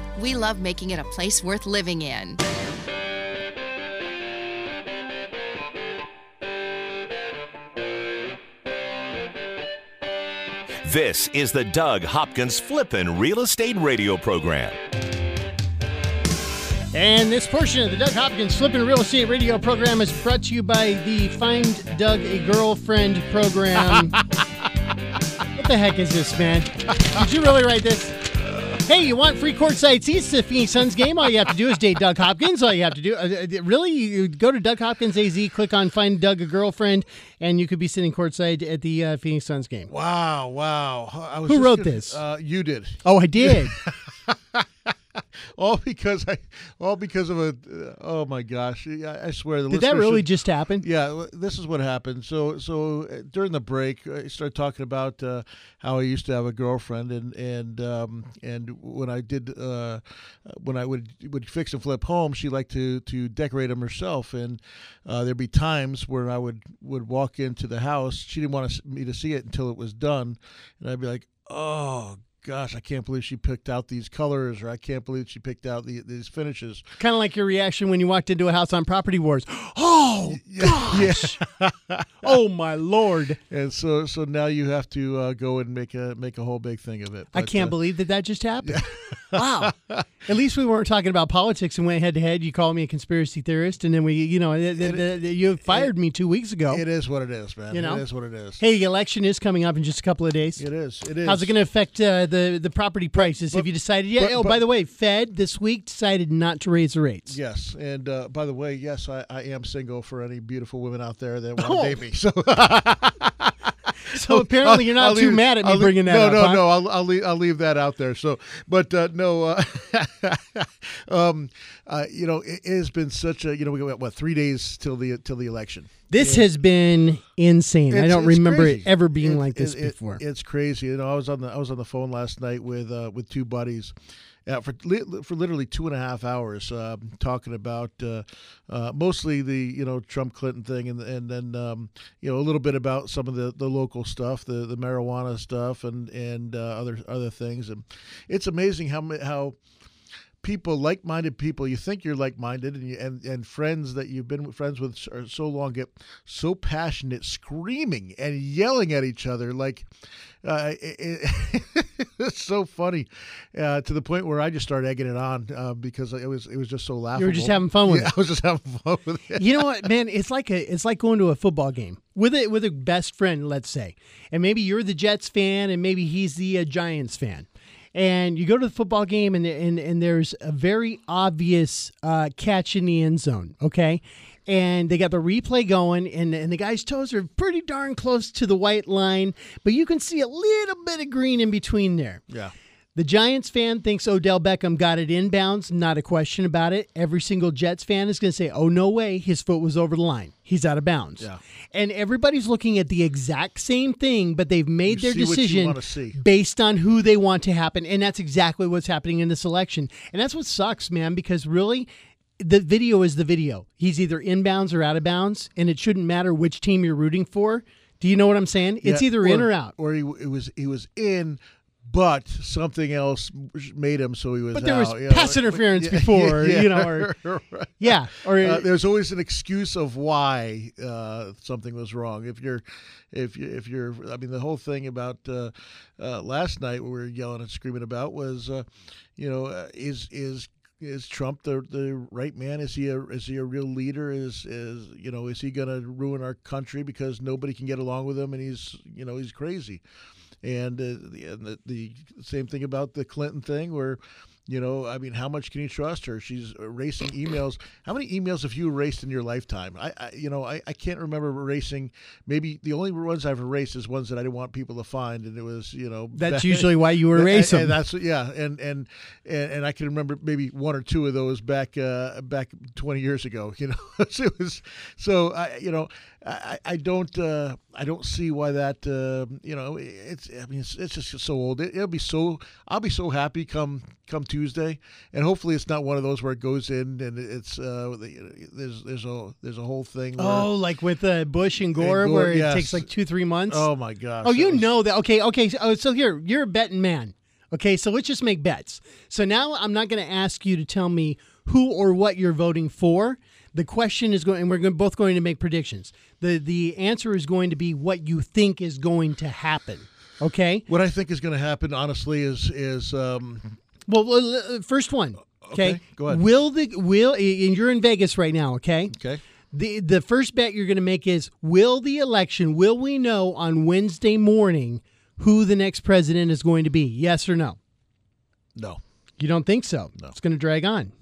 [0.19, 2.37] we love making it a place worth living in.
[10.91, 14.73] This is the Doug Hopkins Flippin' Real Estate Radio Program.
[16.93, 20.53] And this portion of the Doug Hopkins Flippin' Real Estate Radio program is brought to
[20.53, 24.09] you by the Find Doug a Girlfriend program.
[24.11, 26.61] what the heck is this, man?
[27.19, 28.20] Did you really write this?
[28.91, 31.17] Hey, you want free courtside seats to the Phoenix Suns game?
[31.17, 32.61] All you have to do is date Doug Hopkins.
[32.61, 35.73] All you have to do, uh, uh, really, you go to Doug Hopkins AZ, click
[35.73, 37.05] on Find Doug a Girlfriend,
[37.39, 39.89] and you could be sitting courtside at the uh, Phoenix Suns game.
[39.89, 41.05] Wow, wow.
[41.31, 42.13] I was Who wrote gonna- this?
[42.13, 42.85] Uh, you did.
[43.05, 43.69] Oh, I did.
[45.57, 46.37] all because I,
[46.79, 47.49] all because of a.
[47.49, 48.87] Uh, oh my gosh!
[48.87, 49.63] I, I swear.
[49.63, 50.83] The Did that really should- just happen?
[50.85, 52.25] Yeah, this is what happened.
[52.25, 55.43] So, so uh, during the break, I started talking about uh,
[55.79, 59.99] how I used to have a girlfriend, and and um, and when I did, uh,
[60.63, 64.33] when I would would fix and flip homes, she liked to to decorate them herself,
[64.33, 64.61] and
[65.05, 68.15] uh, there'd be times where I would would walk into the house.
[68.15, 70.37] She didn't want me to see it until it was done,
[70.79, 72.17] and I'd be like, oh.
[72.43, 75.67] Gosh, I can't believe she picked out these colors, or I can't believe she picked
[75.67, 76.83] out the, these finishes.
[76.97, 79.45] Kind of like your reaction when you walked into a house on Property Wars.
[79.83, 81.39] Oh, gosh.
[82.23, 83.37] oh, my Lord.
[83.49, 86.59] And so, so now you have to uh, go and make a make a whole
[86.59, 87.27] big thing of it.
[87.33, 88.83] I can't uh, believe that that just happened.
[89.31, 89.71] wow.
[89.89, 92.43] At least we weren't talking about politics and went head to head.
[92.43, 95.57] You called me a conspiracy theorist, and then we, you know, th- th- th- you
[95.57, 96.77] fired me two weeks ago.
[96.77, 97.73] It is what it is, man.
[97.73, 97.95] You know?
[97.95, 98.59] it is what it is.
[98.59, 100.61] Hey, election is coming up in just a couple of days.
[100.61, 101.01] It is.
[101.09, 101.27] It is.
[101.27, 103.53] How's it going to affect uh, the the property prices?
[103.53, 104.09] Have you decided?
[104.09, 104.21] Yeah.
[104.21, 107.37] but- oh, but- by the way, Fed this week decided not to raise the rates.
[107.37, 111.01] Yes, and uh, by the way, yes, I, I am single for any beautiful women
[111.01, 111.83] out there that want to Oh.
[111.83, 112.11] date me.
[112.11, 112.31] So,
[114.17, 116.25] So apparently you're not I'll too leave- mad at me I'll leave- bringing that no,
[116.27, 116.31] up.
[116.33, 116.53] No, huh?
[116.53, 118.13] no, I'll I'll leave, I'll leave that out there.
[118.15, 119.63] So, but uh, no, uh,
[121.09, 121.49] um,
[121.87, 124.33] uh, you know, it, it has been such a you know we got what three
[124.33, 125.89] days till the till the election.
[126.09, 127.97] This has been insane.
[127.97, 128.81] I don't remember crazy.
[128.81, 130.17] it ever being It- like this it- it- before.
[130.19, 130.87] It's crazy.
[130.87, 133.11] You know, I was on the I was on the phone last night with uh,
[133.13, 133.93] with two buddies.
[134.51, 138.23] Uh, for li- for literally two and a half hours, uh, talking about uh,
[138.69, 142.41] uh, mostly the you know Trump Clinton thing, and and then um, you know a
[142.41, 146.55] little bit about some of the, the local stuff, the, the marijuana stuff, and and
[146.55, 147.83] uh, other other things, and
[148.27, 149.53] it's amazing how how
[150.43, 154.51] people like-minded people you think you're like-minded and you, and and friends that you've been
[154.51, 155.87] friends with for so long get
[156.25, 159.85] so passionate screaming and yelling at each other like
[160.43, 160.95] uh, it,
[161.53, 161.85] it-
[162.17, 163.05] it's so funny
[163.57, 166.47] uh, to the point where I just started egging it on uh, because it was
[166.47, 167.21] it was just so laughable.
[167.21, 168.13] You were just having fun with yeah, it.
[168.15, 169.41] I was just having fun with it.
[169.41, 170.07] you know what, man?
[170.07, 173.15] It's like a it's like going to a football game with a with a best
[173.15, 173.95] friend, let's say,
[174.31, 177.47] and maybe you're the Jets fan, and maybe he's the uh, Giants fan,
[177.93, 182.29] And you go to the football game, and and, and there's a very obvious uh,
[182.37, 183.55] catch in the end zone.
[183.61, 184.01] Okay.
[184.47, 188.31] And they got the replay going, and, and the guy's toes are pretty darn close
[188.31, 191.95] to the white line, but you can see a little bit of green in between
[191.95, 192.23] there.
[192.27, 192.49] Yeah.
[192.93, 196.91] The Giants fan thinks Odell Beckham got it inbounds, not a question about it.
[196.93, 199.95] Every single Jets fan is going to say, "Oh no way, his foot was over
[199.95, 200.33] the line.
[200.43, 201.37] He's out of bounds." Yeah.
[201.73, 205.37] And everybody's looking at the exact same thing, but they've made You their see what
[205.37, 209.29] you decision based on who they want to happen, and that's exactly what's happening in
[209.29, 209.89] this election.
[210.11, 211.87] And that's what sucks, man, because really
[212.39, 213.67] the video is the video.
[213.77, 217.23] He's either inbounds or out of bounds, and it shouldn't matter which team you're rooting
[217.23, 217.63] for.
[218.01, 218.81] Do you know what I'm saying?
[218.83, 219.75] It's Yeah, either in or out.
[219.77, 221.39] Or he it was he was in,
[221.91, 223.31] but something else
[223.75, 224.53] made him so he was.
[224.55, 225.09] But there was out, know.
[225.09, 227.15] pass interference before, you know, or-
[227.51, 227.67] right.
[227.79, 232.25] Yeah, or Uh, there's always an excuse of why uh, something was wrong.
[232.25, 232.61] If you're,
[233.11, 235.51] if you, if you're, I mean, the whole thing about uh,
[235.99, 238.63] uh, last night, we were yelling and screaming about was, uh,
[239.15, 240.47] you know, uh, is is
[240.79, 242.59] is Trump the the right man?
[242.59, 244.11] Is he a is he a real leader?
[244.11, 247.79] Is is you know is he going to ruin our country because nobody can get
[247.79, 249.81] along with him and he's you know he's crazy,
[250.43, 253.97] and, uh, the, and the the same thing about the Clinton thing where.
[254.47, 256.19] You know, I mean, how much can you trust her?
[256.19, 257.57] She's erasing emails.
[257.83, 259.77] How many emails have you erased in your lifetime?
[259.79, 261.91] I, I you know, I, I can't remember erasing.
[262.25, 265.25] Maybe the only ones I've erased is ones that I didn't want people to find,
[265.25, 267.69] and it was, you know, That's usually why you and- erase and them.
[267.69, 268.87] That's yeah, and and
[269.25, 272.99] and, and I can remember maybe one or two of those back uh, back twenty
[272.99, 273.53] years ago.
[273.57, 274.63] You know, so it was
[274.97, 275.87] so I you know
[276.23, 280.59] I, I don't uh, I don't see why that uh, you know it's I mean
[280.59, 281.59] it's, it's just so old.
[281.59, 284.79] It, it'll be so I'll be so happy come come Tuesday,
[285.13, 287.95] and hopefully it's not one of those where it goes in and it's uh,
[288.53, 290.15] there's there's a there's a whole thing.
[290.19, 293.55] Oh, like with uh, Bush and Gore, Gore, where it takes like two, three months.
[293.57, 294.25] oh my gosh!
[294.27, 294.97] Oh, you was- know that.
[294.97, 295.49] Okay, okay.
[295.49, 297.15] So, oh, so here, you're a betting man.
[297.53, 298.79] Okay, so let's just make bets.
[299.09, 302.31] So now I'm not going to ask you to tell me who or what you're
[302.31, 303.17] voting for.
[303.53, 305.91] The question is going, and we're going, both going to make predictions.
[306.21, 309.79] the The answer is going to be what you think is going to happen.
[310.21, 310.63] Okay.
[310.67, 314.93] What I think is going to happen, honestly, is is um, Well, well, uh, first
[314.93, 315.15] one.
[315.51, 315.71] Okay.
[315.71, 316.21] Okay, go ahead.
[316.21, 318.55] Will the will and you're in Vegas right now?
[318.55, 318.89] Okay.
[318.97, 319.21] okay.
[319.51, 323.33] The the first bet you're going to make is will the election will we know
[323.35, 324.81] on Wednesday morning
[325.19, 326.83] who the next president is going to be?
[326.83, 327.57] Yes or no?
[328.55, 328.77] No.
[329.19, 329.91] You don't think so?
[330.01, 330.07] No.
[330.07, 330.93] It's going to drag on.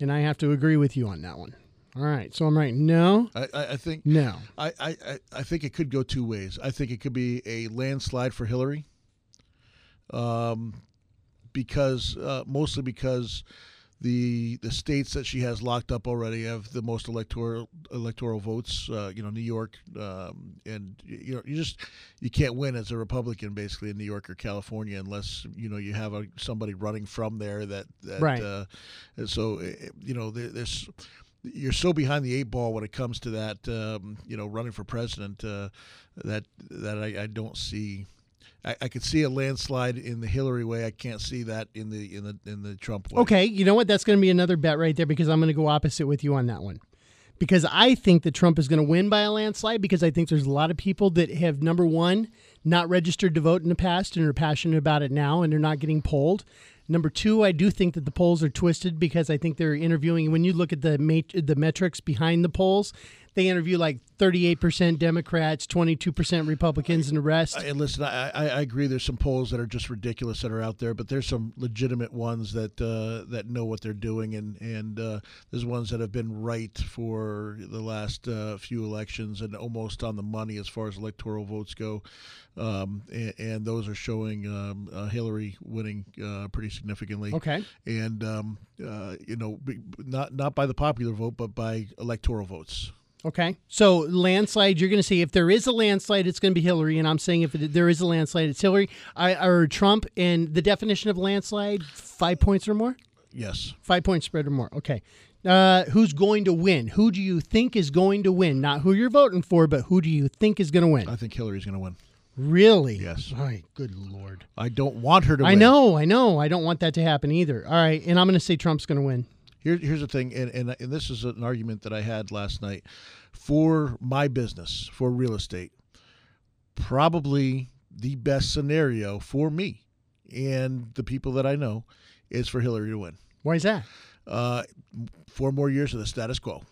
[0.00, 1.54] And I have to agree with you on that one.
[1.96, 2.34] All right.
[2.34, 2.72] So I'm right.
[2.74, 3.28] No.
[3.34, 4.36] I, I, think No.
[4.56, 6.58] I, I, I- I think it could go two ways.
[6.62, 8.84] I think it could be a landslide for Hillary,
[10.12, 10.74] um,
[11.52, 13.42] because uh, mostly because
[14.00, 18.88] the the states that she has locked up already have the most electoral electoral votes.
[18.88, 21.80] Uh, you know, New York, um, and you know, you just
[22.20, 25.76] you can't win as a Republican basically in New York or California unless you know
[25.76, 28.20] you have a, somebody running from there that that.
[28.20, 28.42] Right.
[28.42, 28.64] Uh,
[29.16, 30.88] and so eh, you know, there, there's
[31.42, 33.68] you're so behind the eight ball when it comes to that.
[33.68, 35.68] Um, you know, running for president, uh,
[36.24, 38.06] that that I, I don't see.
[38.64, 40.84] I, I could see a landslide in the Hillary way.
[40.84, 43.20] I can't see that in the in the in the Trump way.
[43.22, 43.44] Okay.
[43.44, 43.86] You know what?
[43.86, 46.22] That's going to be another bet right there because I'm going to go opposite with
[46.24, 46.78] you on that one.
[47.38, 50.28] Because I think that Trump is going to win by a landslide because I think
[50.28, 52.28] there's a lot of people that have, number one,
[52.66, 55.58] not registered to vote in the past and are passionate about it now and they're
[55.58, 56.44] not getting polled.
[56.86, 60.32] Number two, I do think that the polls are twisted because I think they're interviewing.
[60.32, 62.92] When you look at the mat- the metrics behind the polls,
[63.34, 67.56] they interview like 38% Democrats, 22% Republicans, and the rest.
[67.56, 68.86] And listen, I, I, I agree.
[68.86, 72.12] There's some polls that are just ridiculous that are out there, but there's some legitimate
[72.12, 76.12] ones that uh, that know what they're doing, and and uh, there's ones that have
[76.12, 80.88] been right for the last uh, few elections and almost on the money as far
[80.88, 82.02] as electoral votes go,
[82.56, 87.32] um, and, and those are showing um, uh, Hillary winning uh, pretty significantly.
[87.32, 87.64] Okay.
[87.86, 89.60] and um, uh, you know,
[89.98, 92.92] not not by the popular vote, but by electoral votes.
[93.24, 93.56] Okay.
[93.68, 96.62] So landslide, you're going to say if there is a landslide, it's going to be
[96.64, 100.06] Hillary, and I'm saying if it, there is a landslide, it's Hillary I, or Trump.
[100.16, 102.96] And the definition of landslide: five points or more,
[103.32, 103.74] Yes.
[103.82, 104.70] five point spread or more.
[104.74, 105.02] Okay.
[105.44, 106.86] Uh, who's going to win?
[106.88, 108.60] Who do you think is going to win?
[108.60, 111.08] Not who you're voting for, but who do you think is going to win?
[111.08, 111.96] I think Hillary's going to win.
[112.36, 112.96] Really?
[112.96, 113.32] Yes.
[113.36, 113.64] All right.
[113.74, 114.44] Good lord.
[114.56, 115.58] I don't want her to I win.
[115.58, 115.96] know.
[115.96, 116.38] I know.
[116.38, 117.66] I don't want that to happen either.
[117.66, 118.02] All right.
[118.06, 119.26] And I'm going to say Trump's going to win.
[119.60, 122.62] Here, here's the thing, and, and and this is an argument that I had last
[122.62, 122.84] night
[123.32, 125.72] for my business for real estate.
[126.74, 129.82] Probably the best scenario for me
[130.34, 131.84] and the people that I know
[132.30, 133.18] is for Hillary to win.
[133.42, 133.84] Why is that?
[134.26, 134.62] Uh,
[135.28, 136.62] four more years of the status quo.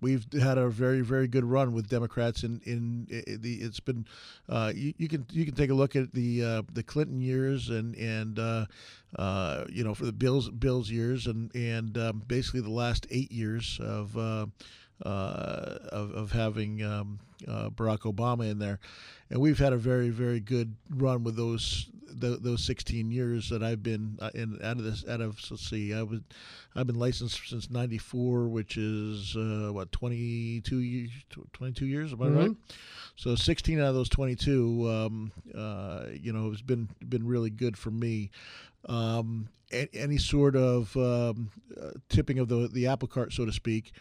[0.00, 3.06] We've had a very very good run with Democrats in in,
[3.40, 4.06] the it's been
[4.48, 7.68] uh, you, you can you can take a look at the uh, the Clinton years
[7.70, 8.66] and and uh,
[9.18, 13.32] uh, you know for the Bills Bills years and and um, basically the last eight
[13.32, 14.16] years of.
[14.16, 14.46] Uh,
[15.04, 18.78] uh, of, of having um, Barack Obama in there,
[19.28, 21.90] and we've had a very very good run with those
[22.20, 25.68] th- those 16 years that I've been uh, in out of this out of let's
[25.68, 26.20] see I was
[26.74, 31.10] I've been licensed since 94 which is uh, what 22 years
[31.52, 32.36] 22 years am I Mhm.
[32.38, 32.50] right
[33.16, 37.76] so 16 out of those 22 um, uh, you know it's been been really good
[37.76, 38.30] for me.
[38.88, 41.50] Um, any sort of um,
[41.80, 43.92] uh, tipping of the the apple cart so to speak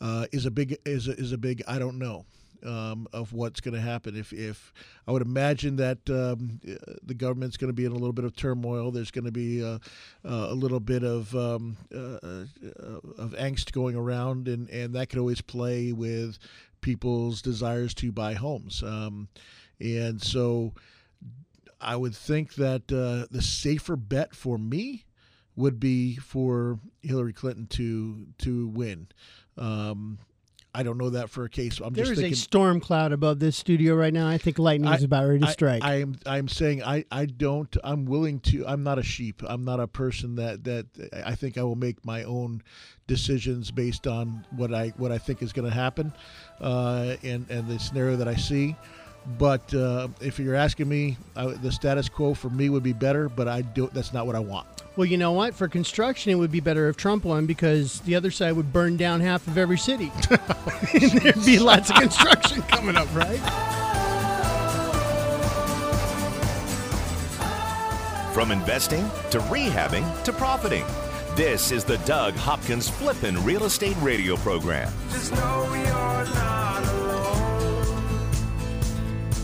[0.00, 2.24] uh, is a big is a, is a big I don't know
[2.64, 4.16] um, of what's going to happen.
[4.16, 4.72] If if
[5.06, 6.60] I would imagine that um,
[7.02, 9.64] the government's going to be in a little bit of turmoil, there's going to be
[9.64, 9.78] uh,
[10.24, 15.08] uh, a little bit of um, uh, uh, of angst going around, and and that
[15.08, 16.38] could always play with
[16.80, 18.82] people's desires to buy homes.
[18.82, 19.28] Um,
[19.80, 20.74] and so
[21.80, 25.04] I would think that uh, the safer bet for me
[25.56, 29.08] would be for Hillary Clinton to to win.
[29.58, 30.18] Um,
[30.74, 31.80] I don't know that for a case.
[31.80, 34.26] I'm There just is a storm cloud above this studio right now.
[34.26, 35.84] I think lightning is about ready to I- strike.
[35.84, 39.42] I, am I'm saying I, I don't I'm willing to I'm not a sheep.
[39.46, 40.86] I'm not a person that that
[41.24, 42.62] I think I will make my own
[43.06, 46.12] decisions based on what I what I think is going to happen,
[46.60, 48.74] uh, and and the scenario that I see.
[49.38, 53.28] But uh, if you're asking me, I, the status quo for me would be better.
[53.28, 53.92] But I don't.
[53.94, 54.66] That's not what I want.
[54.96, 55.54] well, you know what?
[55.54, 58.96] For construction, it would be better if Trump won because the other side would burn
[58.96, 60.10] down half of every city.
[60.30, 63.38] and there'd be lots of construction coming up, right?
[68.32, 70.84] From investing to rehabbing to profiting.
[71.36, 74.90] This is the Doug Hopkins Flippin' Real Estate Radio Program.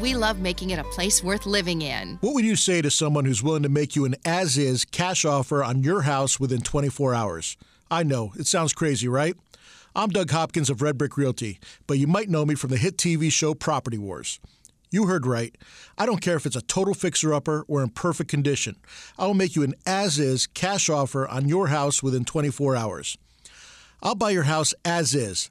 [0.00, 2.18] we love making it a place worth living in.
[2.20, 5.24] What would you say to someone who's willing to make you an as is cash
[5.24, 7.56] offer on your house within 24 hours?
[7.90, 9.36] I know, it sounds crazy, right?
[9.94, 12.96] I'm Doug Hopkins of Red Brick Realty, but you might know me from the hit
[12.96, 14.40] TV show Property Wars.
[14.90, 15.56] You heard right.
[15.96, 18.76] I don't care if it's a total fixer upper or in perfect condition.
[19.18, 23.16] I will make you an as is cash offer on your house within 24 hours.
[24.02, 25.50] I'll buy your house as is.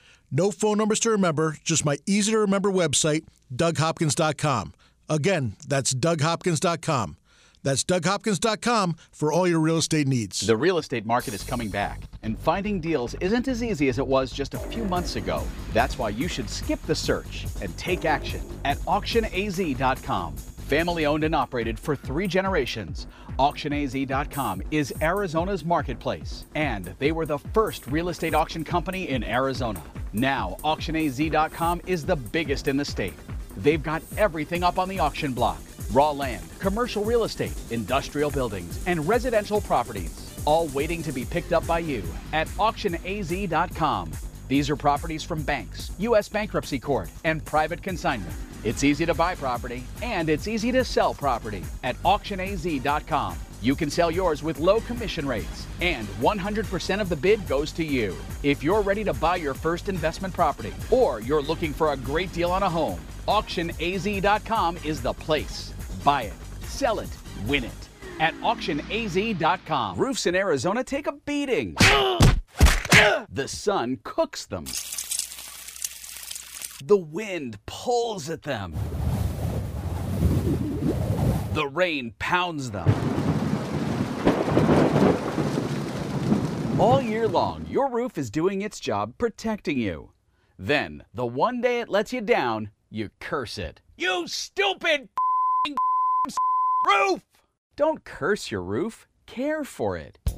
[0.31, 4.73] No phone numbers to remember, just my easy to remember website, DougHopkins.com.
[5.09, 7.17] Again, that's DougHopkins.com.
[7.63, 10.39] That's DougHopkins.com for all your real estate needs.
[10.39, 14.07] The real estate market is coming back, and finding deals isn't as easy as it
[14.07, 15.43] was just a few months ago.
[15.73, 20.35] That's why you should skip the search and take action at auctionaz.com.
[20.71, 23.05] Family owned and operated for three generations,
[23.37, 29.83] auctionaz.com is Arizona's marketplace, and they were the first real estate auction company in Arizona.
[30.13, 33.15] Now, auctionaz.com is the biggest in the state.
[33.57, 35.59] They've got everything up on the auction block
[35.91, 41.51] raw land, commercial real estate, industrial buildings, and residential properties, all waiting to be picked
[41.51, 42.01] up by you
[42.31, 44.09] at auctionaz.com.
[44.51, 46.27] These are properties from banks, U.S.
[46.27, 48.35] bankruptcy court, and private consignment.
[48.65, 53.37] It's easy to buy property and it's easy to sell property at auctionaz.com.
[53.61, 57.85] You can sell yours with low commission rates, and 100% of the bid goes to
[57.85, 58.13] you.
[58.43, 62.33] If you're ready to buy your first investment property, or you're looking for a great
[62.33, 62.99] deal on a home,
[63.29, 65.73] auctionaz.com is the place.
[66.03, 66.33] Buy it,
[66.63, 67.09] sell it,
[67.47, 67.89] win it
[68.19, 69.97] at auctionaz.com.
[69.97, 71.77] Roofs in Arizona take a beating.
[73.31, 74.65] the sun cooks them.
[76.83, 78.75] The wind pulls at them.
[81.53, 82.89] The rain pounds them.
[86.79, 90.11] All year long, your roof is doing its job protecting you.
[90.57, 93.81] Then, the one day it lets you down, you curse it.
[93.97, 95.09] You stupid
[96.87, 97.21] roof!
[97.75, 100.17] Don't curse your roof, care for it.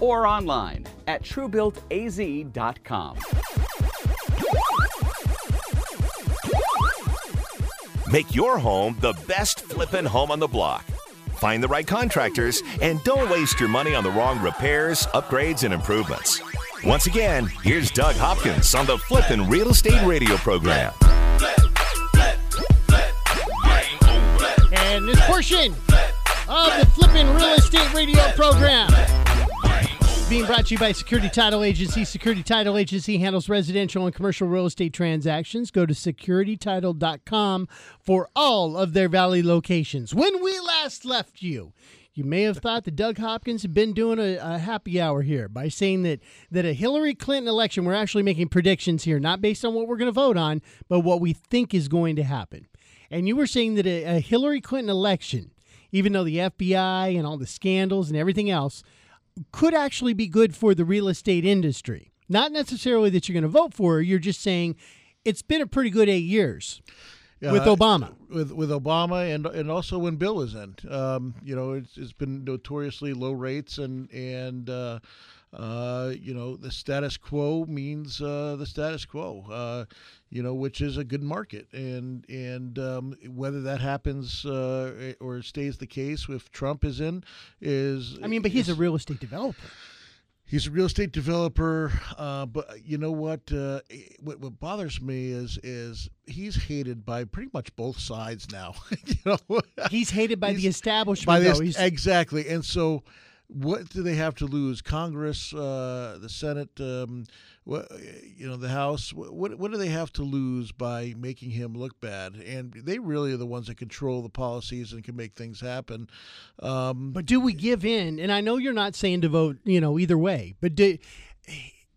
[0.00, 3.18] or online at truebuiltaz.com.
[8.10, 10.84] Make your home the best flippin' home on the block.
[11.36, 15.74] Find the right contractors and don't waste your money on the wrong repairs, upgrades, and
[15.74, 16.40] improvements.
[16.84, 20.92] Once again, here's Doug Hopkins on the Flippin' Real Estate Radio program.
[24.72, 25.74] And this portion
[26.48, 28.90] of the Flippin' Real Estate Radio program
[30.28, 32.04] being brought to you by Security Title Agency.
[32.04, 35.70] Security Title Agency handles residential and commercial real estate transactions.
[35.70, 37.66] Go to securitytitle.com
[37.98, 40.14] for all of their valley locations.
[40.14, 41.72] When we last left you,
[42.12, 45.48] you may have thought that Doug Hopkins had been doing a, a, happy hour here
[45.48, 46.20] by saying that
[46.50, 49.96] that a Hillary Clinton election, we're actually making predictions here, not based on what we're
[49.96, 50.60] going to vote on,
[50.90, 52.66] but what we think is going to happen.
[53.10, 55.52] And you were saying that a, a Hillary Clinton election,
[55.90, 58.82] even though the FBI and all the scandals and everything else
[59.52, 62.12] could actually be good for the real estate industry.
[62.28, 64.76] Not necessarily that you're going to vote for her, you're just saying
[65.24, 66.82] it's been a pretty good eight years
[67.40, 68.14] with Obama.
[68.28, 72.12] With with Obama and and also when Bill was in, um, you know, it's, it's
[72.12, 74.98] been notoriously low rates and and uh,
[75.52, 79.44] uh, you know the status quo means uh, the status quo.
[79.50, 79.84] Uh,
[80.30, 85.40] you know, which is a good market, and and um, whether that happens uh, or
[85.42, 87.24] stays the case if Trump is in
[87.60, 88.18] is.
[88.22, 89.68] I mean, but he's a real estate developer.
[90.44, 93.80] He's a real estate developer, uh, but you know what, uh,
[94.18, 94.40] what?
[94.40, 98.74] What bothers me is is he's hated by pretty much both sides now.
[99.06, 101.26] you know, he's hated by he's, the establishment.
[101.26, 103.02] By the, exactly, and so
[103.48, 104.82] what do they have to lose?
[104.82, 107.24] Congress, uh, the Senate, um,
[107.64, 107.88] what,
[108.36, 109.12] you know, the House.
[109.12, 112.34] What what do they have to lose by making him look bad?
[112.34, 116.08] And they really are the ones that control the policies and can make things happen.
[116.60, 118.18] Um, but do we give in?
[118.18, 120.54] And I know you're not saying to vote, you know, either way.
[120.60, 120.98] But do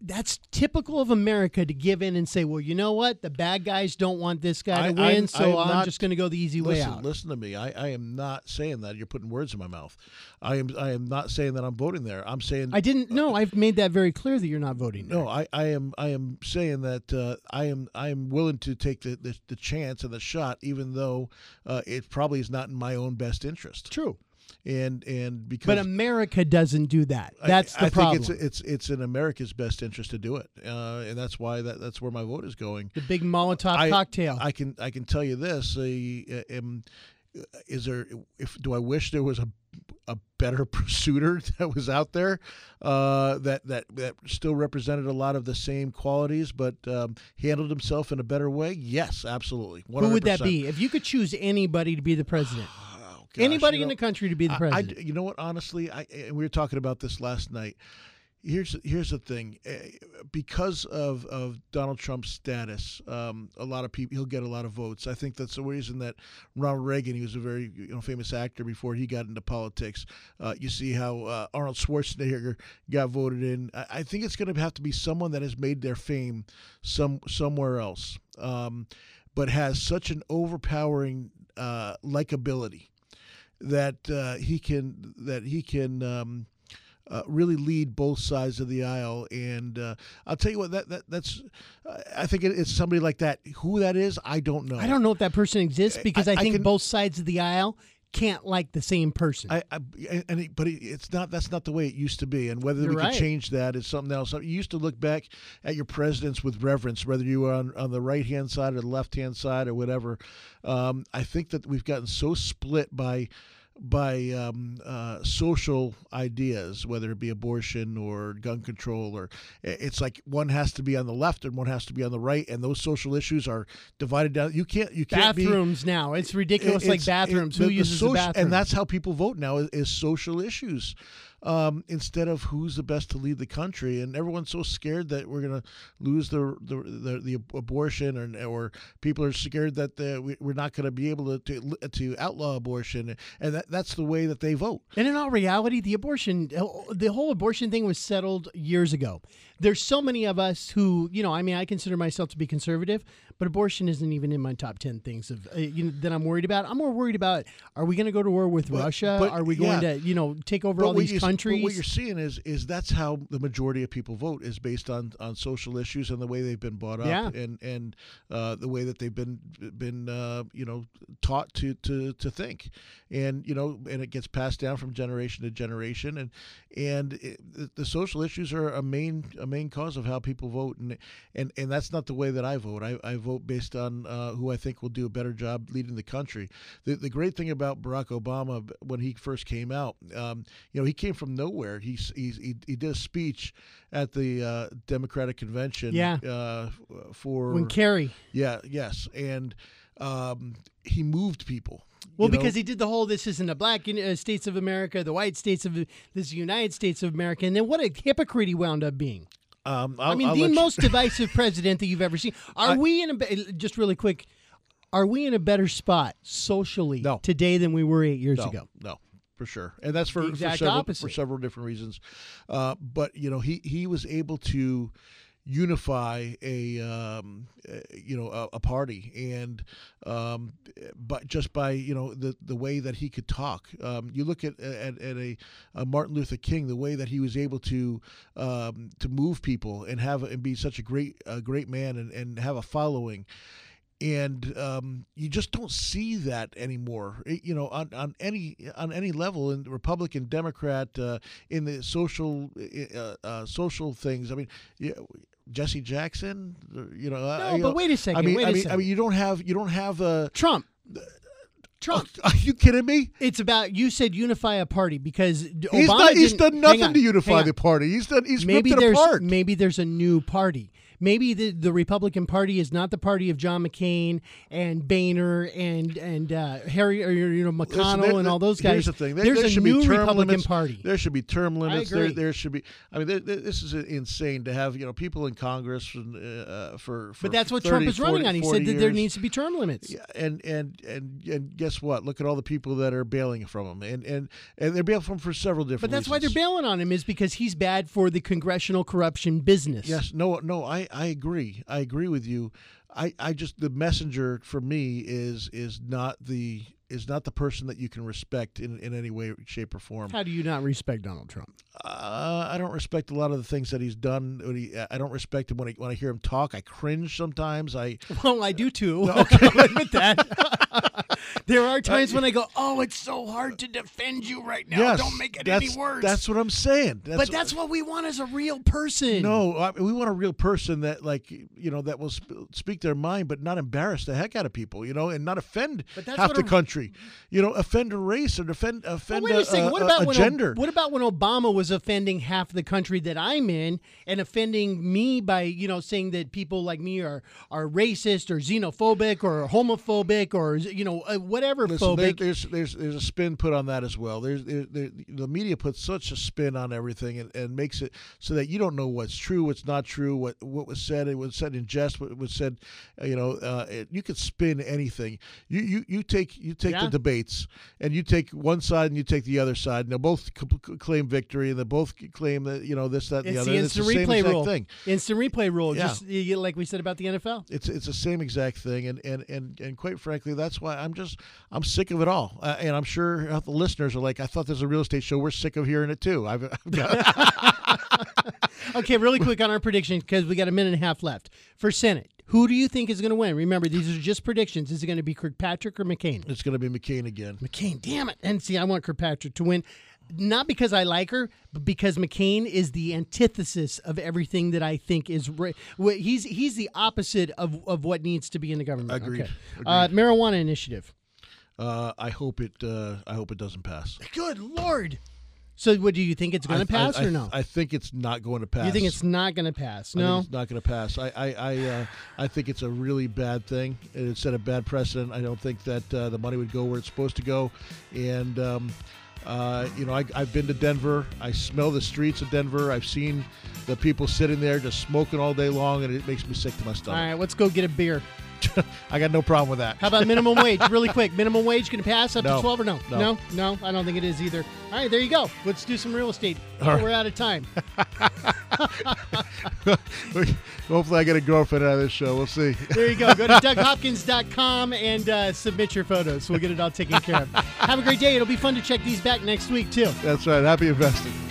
[0.04, 3.22] that's typical of America to give in and say, well, you know what?
[3.22, 6.16] The bad guys don't want this guy to win, I'm, so I'm, just going to
[6.16, 7.04] go the easy listen, way out.
[7.04, 7.56] Listen to me.
[7.56, 8.96] I, I am not saying that.
[8.96, 9.96] You're putting words in my mouth.
[10.42, 12.28] I am I am not saying that I'm voting there.
[12.28, 13.12] I'm saying I didn't.
[13.12, 15.08] No, I've made that very clear that you're not voting.
[15.08, 15.20] There.
[15.20, 18.76] No, I, I am I am saying that uh, I am I am willing to
[18.76, 21.30] take the, the, the chance and the shot, even though
[21.66, 23.92] uh, it probably is not in my own best interest.
[23.92, 24.18] True
[24.66, 27.34] and and because but America doesn't do that.
[27.46, 28.24] That's I, the I problem.
[28.24, 31.62] think it's it's it's in America's best interest to do it, uh, and that's why
[31.62, 32.92] that that's where my vote is going.
[32.94, 34.38] The big Molotov I, cocktail.
[34.40, 36.84] I can I can tell you this: uh, um,
[37.68, 39.48] is there if do I wish there was a
[40.08, 42.40] a better pursuiter that was out there
[42.82, 47.70] uh, that that that still represented a lot of the same qualities, but um, handled
[47.70, 48.74] himself in a better way?
[48.74, 49.84] Yes, absolutely.
[49.90, 50.02] 100%.
[50.02, 50.68] Who would that be?
[50.68, 52.68] If you could choose anybody to be the president.
[53.34, 54.98] gosh, anybody you know, in the country to be the president.
[54.98, 55.38] I, you know what?
[55.38, 57.78] Honestly, I we were talking about this last night.
[58.44, 59.92] Here's here's the thing, eh,
[60.32, 64.66] because of, of Donald Trump's status, um, a lot of people he'll get a lot
[64.66, 65.06] of votes.
[65.06, 66.16] I think that's the reason that
[66.56, 70.08] Ronald Reagan, he was a very you know famous actor before he got into politics.
[70.40, 72.56] Uh, you see how uh, Arnold Schwarzenegger
[72.90, 73.70] got voted in.
[73.76, 76.46] I, I think it's going to have to be someone that has made their fame
[76.82, 78.88] some somewhere else, um,
[79.36, 82.88] but has such an overpowering uh, likability
[83.62, 86.46] that uh, he can that he can um,
[87.10, 89.28] uh, really lead both sides of the aisle.
[89.32, 89.96] And uh,
[90.26, 91.44] I'll tell you what that, that that's
[92.16, 93.40] I think it, it's somebody like that.
[93.58, 94.78] Who that is, I don't know.
[94.78, 97.20] I don't know if that person exists because I, I, I think can, both sides
[97.20, 97.78] of the aisle
[98.12, 99.52] can't like the same person.
[99.52, 99.80] I, I
[100.28, 101.32] and it, but it's not.
[101.32, 102.50] That's not the way it used to be.
[102.50, 103.12] And whether You're we right.
[103.12, 104.34] can change that is something else.
[104.34, 105.30] You used to look back
[105.64, 108.82] at your presidents with reverence, whether you were on, on the right hand side or
[108.82, 110.18] the left hand side or whatever.
[110.64, 113.30] Um, I think that we've gotten so split by
[113.80, 119.30] by um, uh, social ideas, whether it be abortion or gun control, or
[119.64, 122.12] it's like one has to be on the left and one has to be on
[122.12, 123.66] the right, and those social issues are
[123.98, 124.54] divided down.
[124.54, 126.14] You can't you can't be bathrooms now.
[126.14, 126.84] It's ridiculous.
[126.86, 127.56] like it's- bathrooms.
[127.56, 128.44] it- Who the- the uses social- the bathroom?
[128.46, 130.96] And that's how people vote now is, is social issues.
[131.44, 135.28] Um, instead of who's the best to lead the country, and everyone's so scared that
[135.28, 135.68] we're going to
[136.00, 138.72] lose the the, the the abortion, or or
[139.02, 142.16] people are scared that the, we- we're not going to be able to, to to
[142.20, 144.82] outlaw abortion, and that that's the way that they vote.
[144.96, 149.22] And in all reality, the abortion, the whole abortion thing was settled years ago.
[149.62, 152.48] There's so many of us who, you know, I mean, I consider myself to be
[152.48, 153.04] conservative,
[153.38, 156.24] but abortion isn't even in my top 10 things of uh, you know, that I'm
[156.26, 156.66] worried about.
[156.66, 157.46] I'm more worried about
[157.76, 159.18] are we going to go to war with But- Russia?
[159.20, 159.94] but, are we going yeah.
[159.94, 161.64] to, you know, take over But all these you countries?
[161.64, 165.14] what you're seeing is is that's how the majority of people vote is based on,
[165.20, 167.28] on social issues and the way they've been brought up Yeah.
[167.34, 167.96] and and
[168.32, 169.40] uh, the way that they've been
[169.78, 170.86] been uh, you know
[171.22, 172.70] taught to, to to think
[173.12, 176.30] and you know and it gets passed down from generation to generation and
[176.78, 180.50] and it, the, the social issues are a main a main cause of how people
[180.50, 180.98] vote and
[181.36, 184.32] and and that's not the way that I vote I, I vote based on uh,
[184.40, 186.50] who I think will do a better job leading the country
[186.86, 188.56] the the great thing about Barack Obama
[188.92, 192.56] when he first came out um, you know he came from nowhere he he he,
[192.66, 193.54] he did a speech
[193.92, 196.16] at the uh, Democratic convention Yeah.
[196.26, 196.70] uh,
[197.14, 198.12] for when Kerry.
[198.32, 199.54] yeah yes and
[200.00, 201.84] um, he moved people
[202.18, 202.38] Well, you know?
[202.40, 205.38] because he did the whole "this isn't a black uh, states of America, the white
[205.38, 205.74] states of
[206.16, 209.28] this United States of America," and then what a hypocrite he wound up being.
[209.66, 212.34] Um, I mean, I'll the most divisive president that you've ever seen.
[212.56, 214.26] Are I- we in a just really quick?
[214.94, 217.20] Are we in a better spot socially No.
[217.24, 218.68] today than we were eight years no, ago?
[218.82, 218.98] No,
[219.36, 222.00] for sure, and that's for, for several for several different reasons.
[222.50, 224.92] Uh, but you know, he he was able to
[225.46, 227.48] unify a um,
[227.94, 229.64] you know a, a party and
[230.06, 230.54] um,
[230.96, 234.44] but just by you know the the way that he could talk um, you look
[234.44, 235.38] at at, at a,
[235.76, 238.02] a Martin Luther King the way that he was able to
[238.38, 242.12] um, to move people and have and be such a great a great man and,
[242.12, 243.26] and have a following
[244.00, 247.22] and um, you just don't see that anymore.
[247.26, 251.20] It- you know, on, on any on any level, in Republican, Democrat, uh,
[251.50, 252.50] in the social
[252.96, 254.32] uh, uh, social things.
[254.32, 254.48] I mean,
[255.50, 256.56] Jesse Jackson.
[256.96, 258.68] You know, uh, No, you but know, wait a second, I mean, wait I mean,
[258.72, 260.30] I mean, you don't have you don't have a.
[260.34, 260.66] Trump.
[261.80, 262.08] Trump.
[262.24, 263.10] Are you kidding me?
[263.20, 266.14] It's about you said unify a party because d- He's Obama not.
[266.14, 267.90] He's done nothing on, to unify the party.
[267.90, 268.24] He's done.
[268.26, 269.24] He's maybe ripped it there's apart.
[269.24, 270.72] maybe there's a new party.
[271.02, 274.22] Maybe the, the Republican Party is not the party of John McCain
[274.52, 278.62] and Boehner and and uh, Harry or you know McConnell Listen, there- and all those
[278.62, 278.74] guys.
[278.74, 279.16] Here's the thing.
[279.16, 280.48] There, there's there a should new be term Republican limits.
[280.48, 280.80] Party.
[280.84, 281.90] There should be term limits.
[281.90, 282.64] There, there should be.
[282.94, 286.78] I mean, there, this is insane to have you know people in Congress and, uh,
[286.78, 287.24] for, for.
[287.24, 288.36] but that's what 30, Trump is running on.
[288.36, 289.92] He 40 said that there needs to be term limits.
[289.92, 292.06] Yeah, and and and and guess what?
[292.06, 295.02] Look at all the people that are bailing from him, and and and they're bailing
[295.02, 295.82] from him for several different.
[295.82, 299.40] But that's why they're bailing on him is because he's bad for the congressional corruption
[299.40, 299.88] business.
[299.88, 301.64] Yes, no, no, I, I agree.
[301.68, 302.52] I agree with you.
[302.94, 307.68] I, I just the messenger for me is is not the is not the person
[307.68, 310.10] that you can respect in, in any way, shape, or form.
[310.10, 311.54] How do you not respect Donald Trump?
[311.86, 314.42] Uh, I don't respect a lot of the things that he's done.
[314.44, 316.54] When he, I don't respect him when I, when I hear him talk.
[316.54, 317.76] I cringe sometimes.
[317.76, 319.04] I Well, I do too.
[319.10, 321.01] I'll admit that.
[321.46, 324.80] there are times when I go, "Oh, it's so hard to defend you right now.
[324.80, 327.02] yes, Don't make it that's, any worse." That's what I'm saying.
[327.04, 329.22] That's, but that's what we want as a real person.
[329.22, 332.82] No, I we want a real person that, like, you know, that will sp- speak
[332.82, 335.84] their mind, but not embarrass the heck out of people, you know, and not offend
[336.06, 336.92] half the a- country,
[337.30, 339.72] you know, offend a race or offend offend wait a, a second.
[339.72, 340.54] What about a when gender.
[340.56, 345.22] what about when Obama was offending half the country that I'm in and offending me
[345.22, 350.34] by you know saying that people like me are are racist or xenophobic or homophobic
[350.34, 353.84] or you know uh, whatever Listen, there, there's there's there's a spin put on that
[353.84, 354.22] as well.
[354.22, 357.94] There's there, there, the media puts such a spin on everything and, and makes it
[358.20, 361.16] so that you don't know what's true, what's not true, what what was said, it
[361.16, 362.60] was said in jest, what was said,
[363.02, 365.20] uh, you know, uh, it, you could spin anything.
[365.48, 366.86] You you, you take you take Yeah.
[366.86, 367.48] the debates
[367.80, 370.76] and you take one side and you take the other side, and they both c-
[370.78, 373.52] claim victory and they both claim that you know this that and it's the other.
[373.52, 374.46] the and instant it's the replay exact rule.
[374.46, 374.68] thing.
[374.86, 375.76] Instant replay rule.
[375.76, 375.88] Yeah.
[375.88, 377.46] Just you- like we said about the NFL.
[377.50, 380.94] It's it's the same exact thing, and and and and quite frankly, that's why I'm
[380.94, 381.11] just
[381.52, 384.48] I'm sick of it all, uh, and I'm sure the listeners are like, I thought
[384.48, 385.18] this was a real estate show.
[385.18, 386.28] We're sick of hearing it too.
[386.32, 387.80] I've, I've got
[388.76, 391.30] Okay, really quick on our prediction because we got a minute and a half left
[391.58, 392.10] for Senate.
[392.28, 393.36] Who do you think is going to win?
[393.36, 394.72] Remember, these are just predictions.
[394.72, 396.28] Is it going to be Kirkpatrick or McCain?
[396.30, 397.38] It's going to be McCain again.
[397.42, 398.18] McCain, damn it.
[398.24, 399.66] And see, I want Kirkpatrick to win.
[400.16, 404.78] Not because I like her, but because McCain is the antithesis of everything that I
[404.78, 405.56] think is right.
[405.78, 408.92] He's he's the opposite of, of what needs to be in the government.
[408.92, 409.22] Agreed.
[409.22, 409.32] Okay.
[409.66, 410.94] Uh, marijuana initiative.
[411.62, 412.52] Uh, I hope it.
[412.64, 414.00] Uh, I hope it doesn't pass.
[414.14, 414.98] Good lord.
[415.56, 417.30] So, what do you think it's going to pass I, I, or no?
[417.32, 418.66] I think it's not going to pass.
[418.66, 419.96] You think it's not going to pass?
[419.96, 420.16] I No.
[420.16, 420.98] think it's not going to pass.
[420.98, 421.86] I I I, uh,
[422.18, 423.78] I think it's a really bad thing.
[423.94, 425.12] It set a bad precedent.
[425.14, 427.52] I don't think that uh, the money would go where it's supposed to go,
[427.94, 428.40] and.
[428.40, 428.74] Um,
[429.24, 431.06] uh, you know, I, I've been to Denver.
[431.22, 432.72] I smell the streets of Denver.
[432.72, 433.24] I've seen
[433.68, 436.66] the people sitting there just smoking all day long, and it makes me sick to
[436.66, 436.98] my stomach.
[437.00, 438.02] All right, let's go get a beer.
[438.92, 439.78] I got no problem with that.
[439.78, 440.62] How about minimum wage?
[440.70, 442.38] Really quick, minimum wage going to pass up No.
[442.38, 442.80] to twelve or no?
[442.90, 442.98] No.
[443.00, 443.58] no, No?
[443.64, 444.44] I don't think it is either.
[444.72, 445.30] All right, there you go.
[445.46, 446.38] Let's do some real estate.
[446.62, 446.82] Right.
[446.82, 447.46] We're out of time.
[450.68, 452.16] Hopefully, I get a girlfriend out of this show.
[452.16, 452.52] We'll see.
[452.70, 453.14] There you go.
[453.14, 456.30] Go to DougHopkins.com and uh, submit your photos.
[456.30, 457.30] We'll get it all taken care of.
[457.34, 458.16] Have a great day.
[458.16, 459.88] It'll be fun to check these back next week too.
[460.04, 460.44] That's right.
[460.44, 461.31] Happy investing.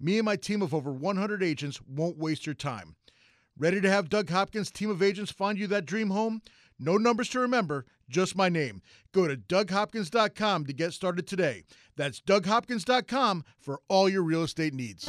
[0.00, 2.96] Me and my team of over 100 agents won't waste your time.
[3.56, 6.42] Ready to have Doug Hopkins' team of agents find you that dream home?
[6.78, 8.82] No numbers to remember, just my name.
[9.12, 11.62] Go to DougHopkins.com to get started today.
[11.96, 15.08] That's DougHopkins.com for all your real estate needs.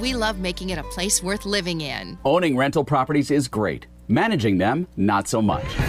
[0.00, 2.18] we love making it a place worth living in.
[2.24, 3.86] Owning rental properties is great.
[4.08, 5.64] Managing them, not so much.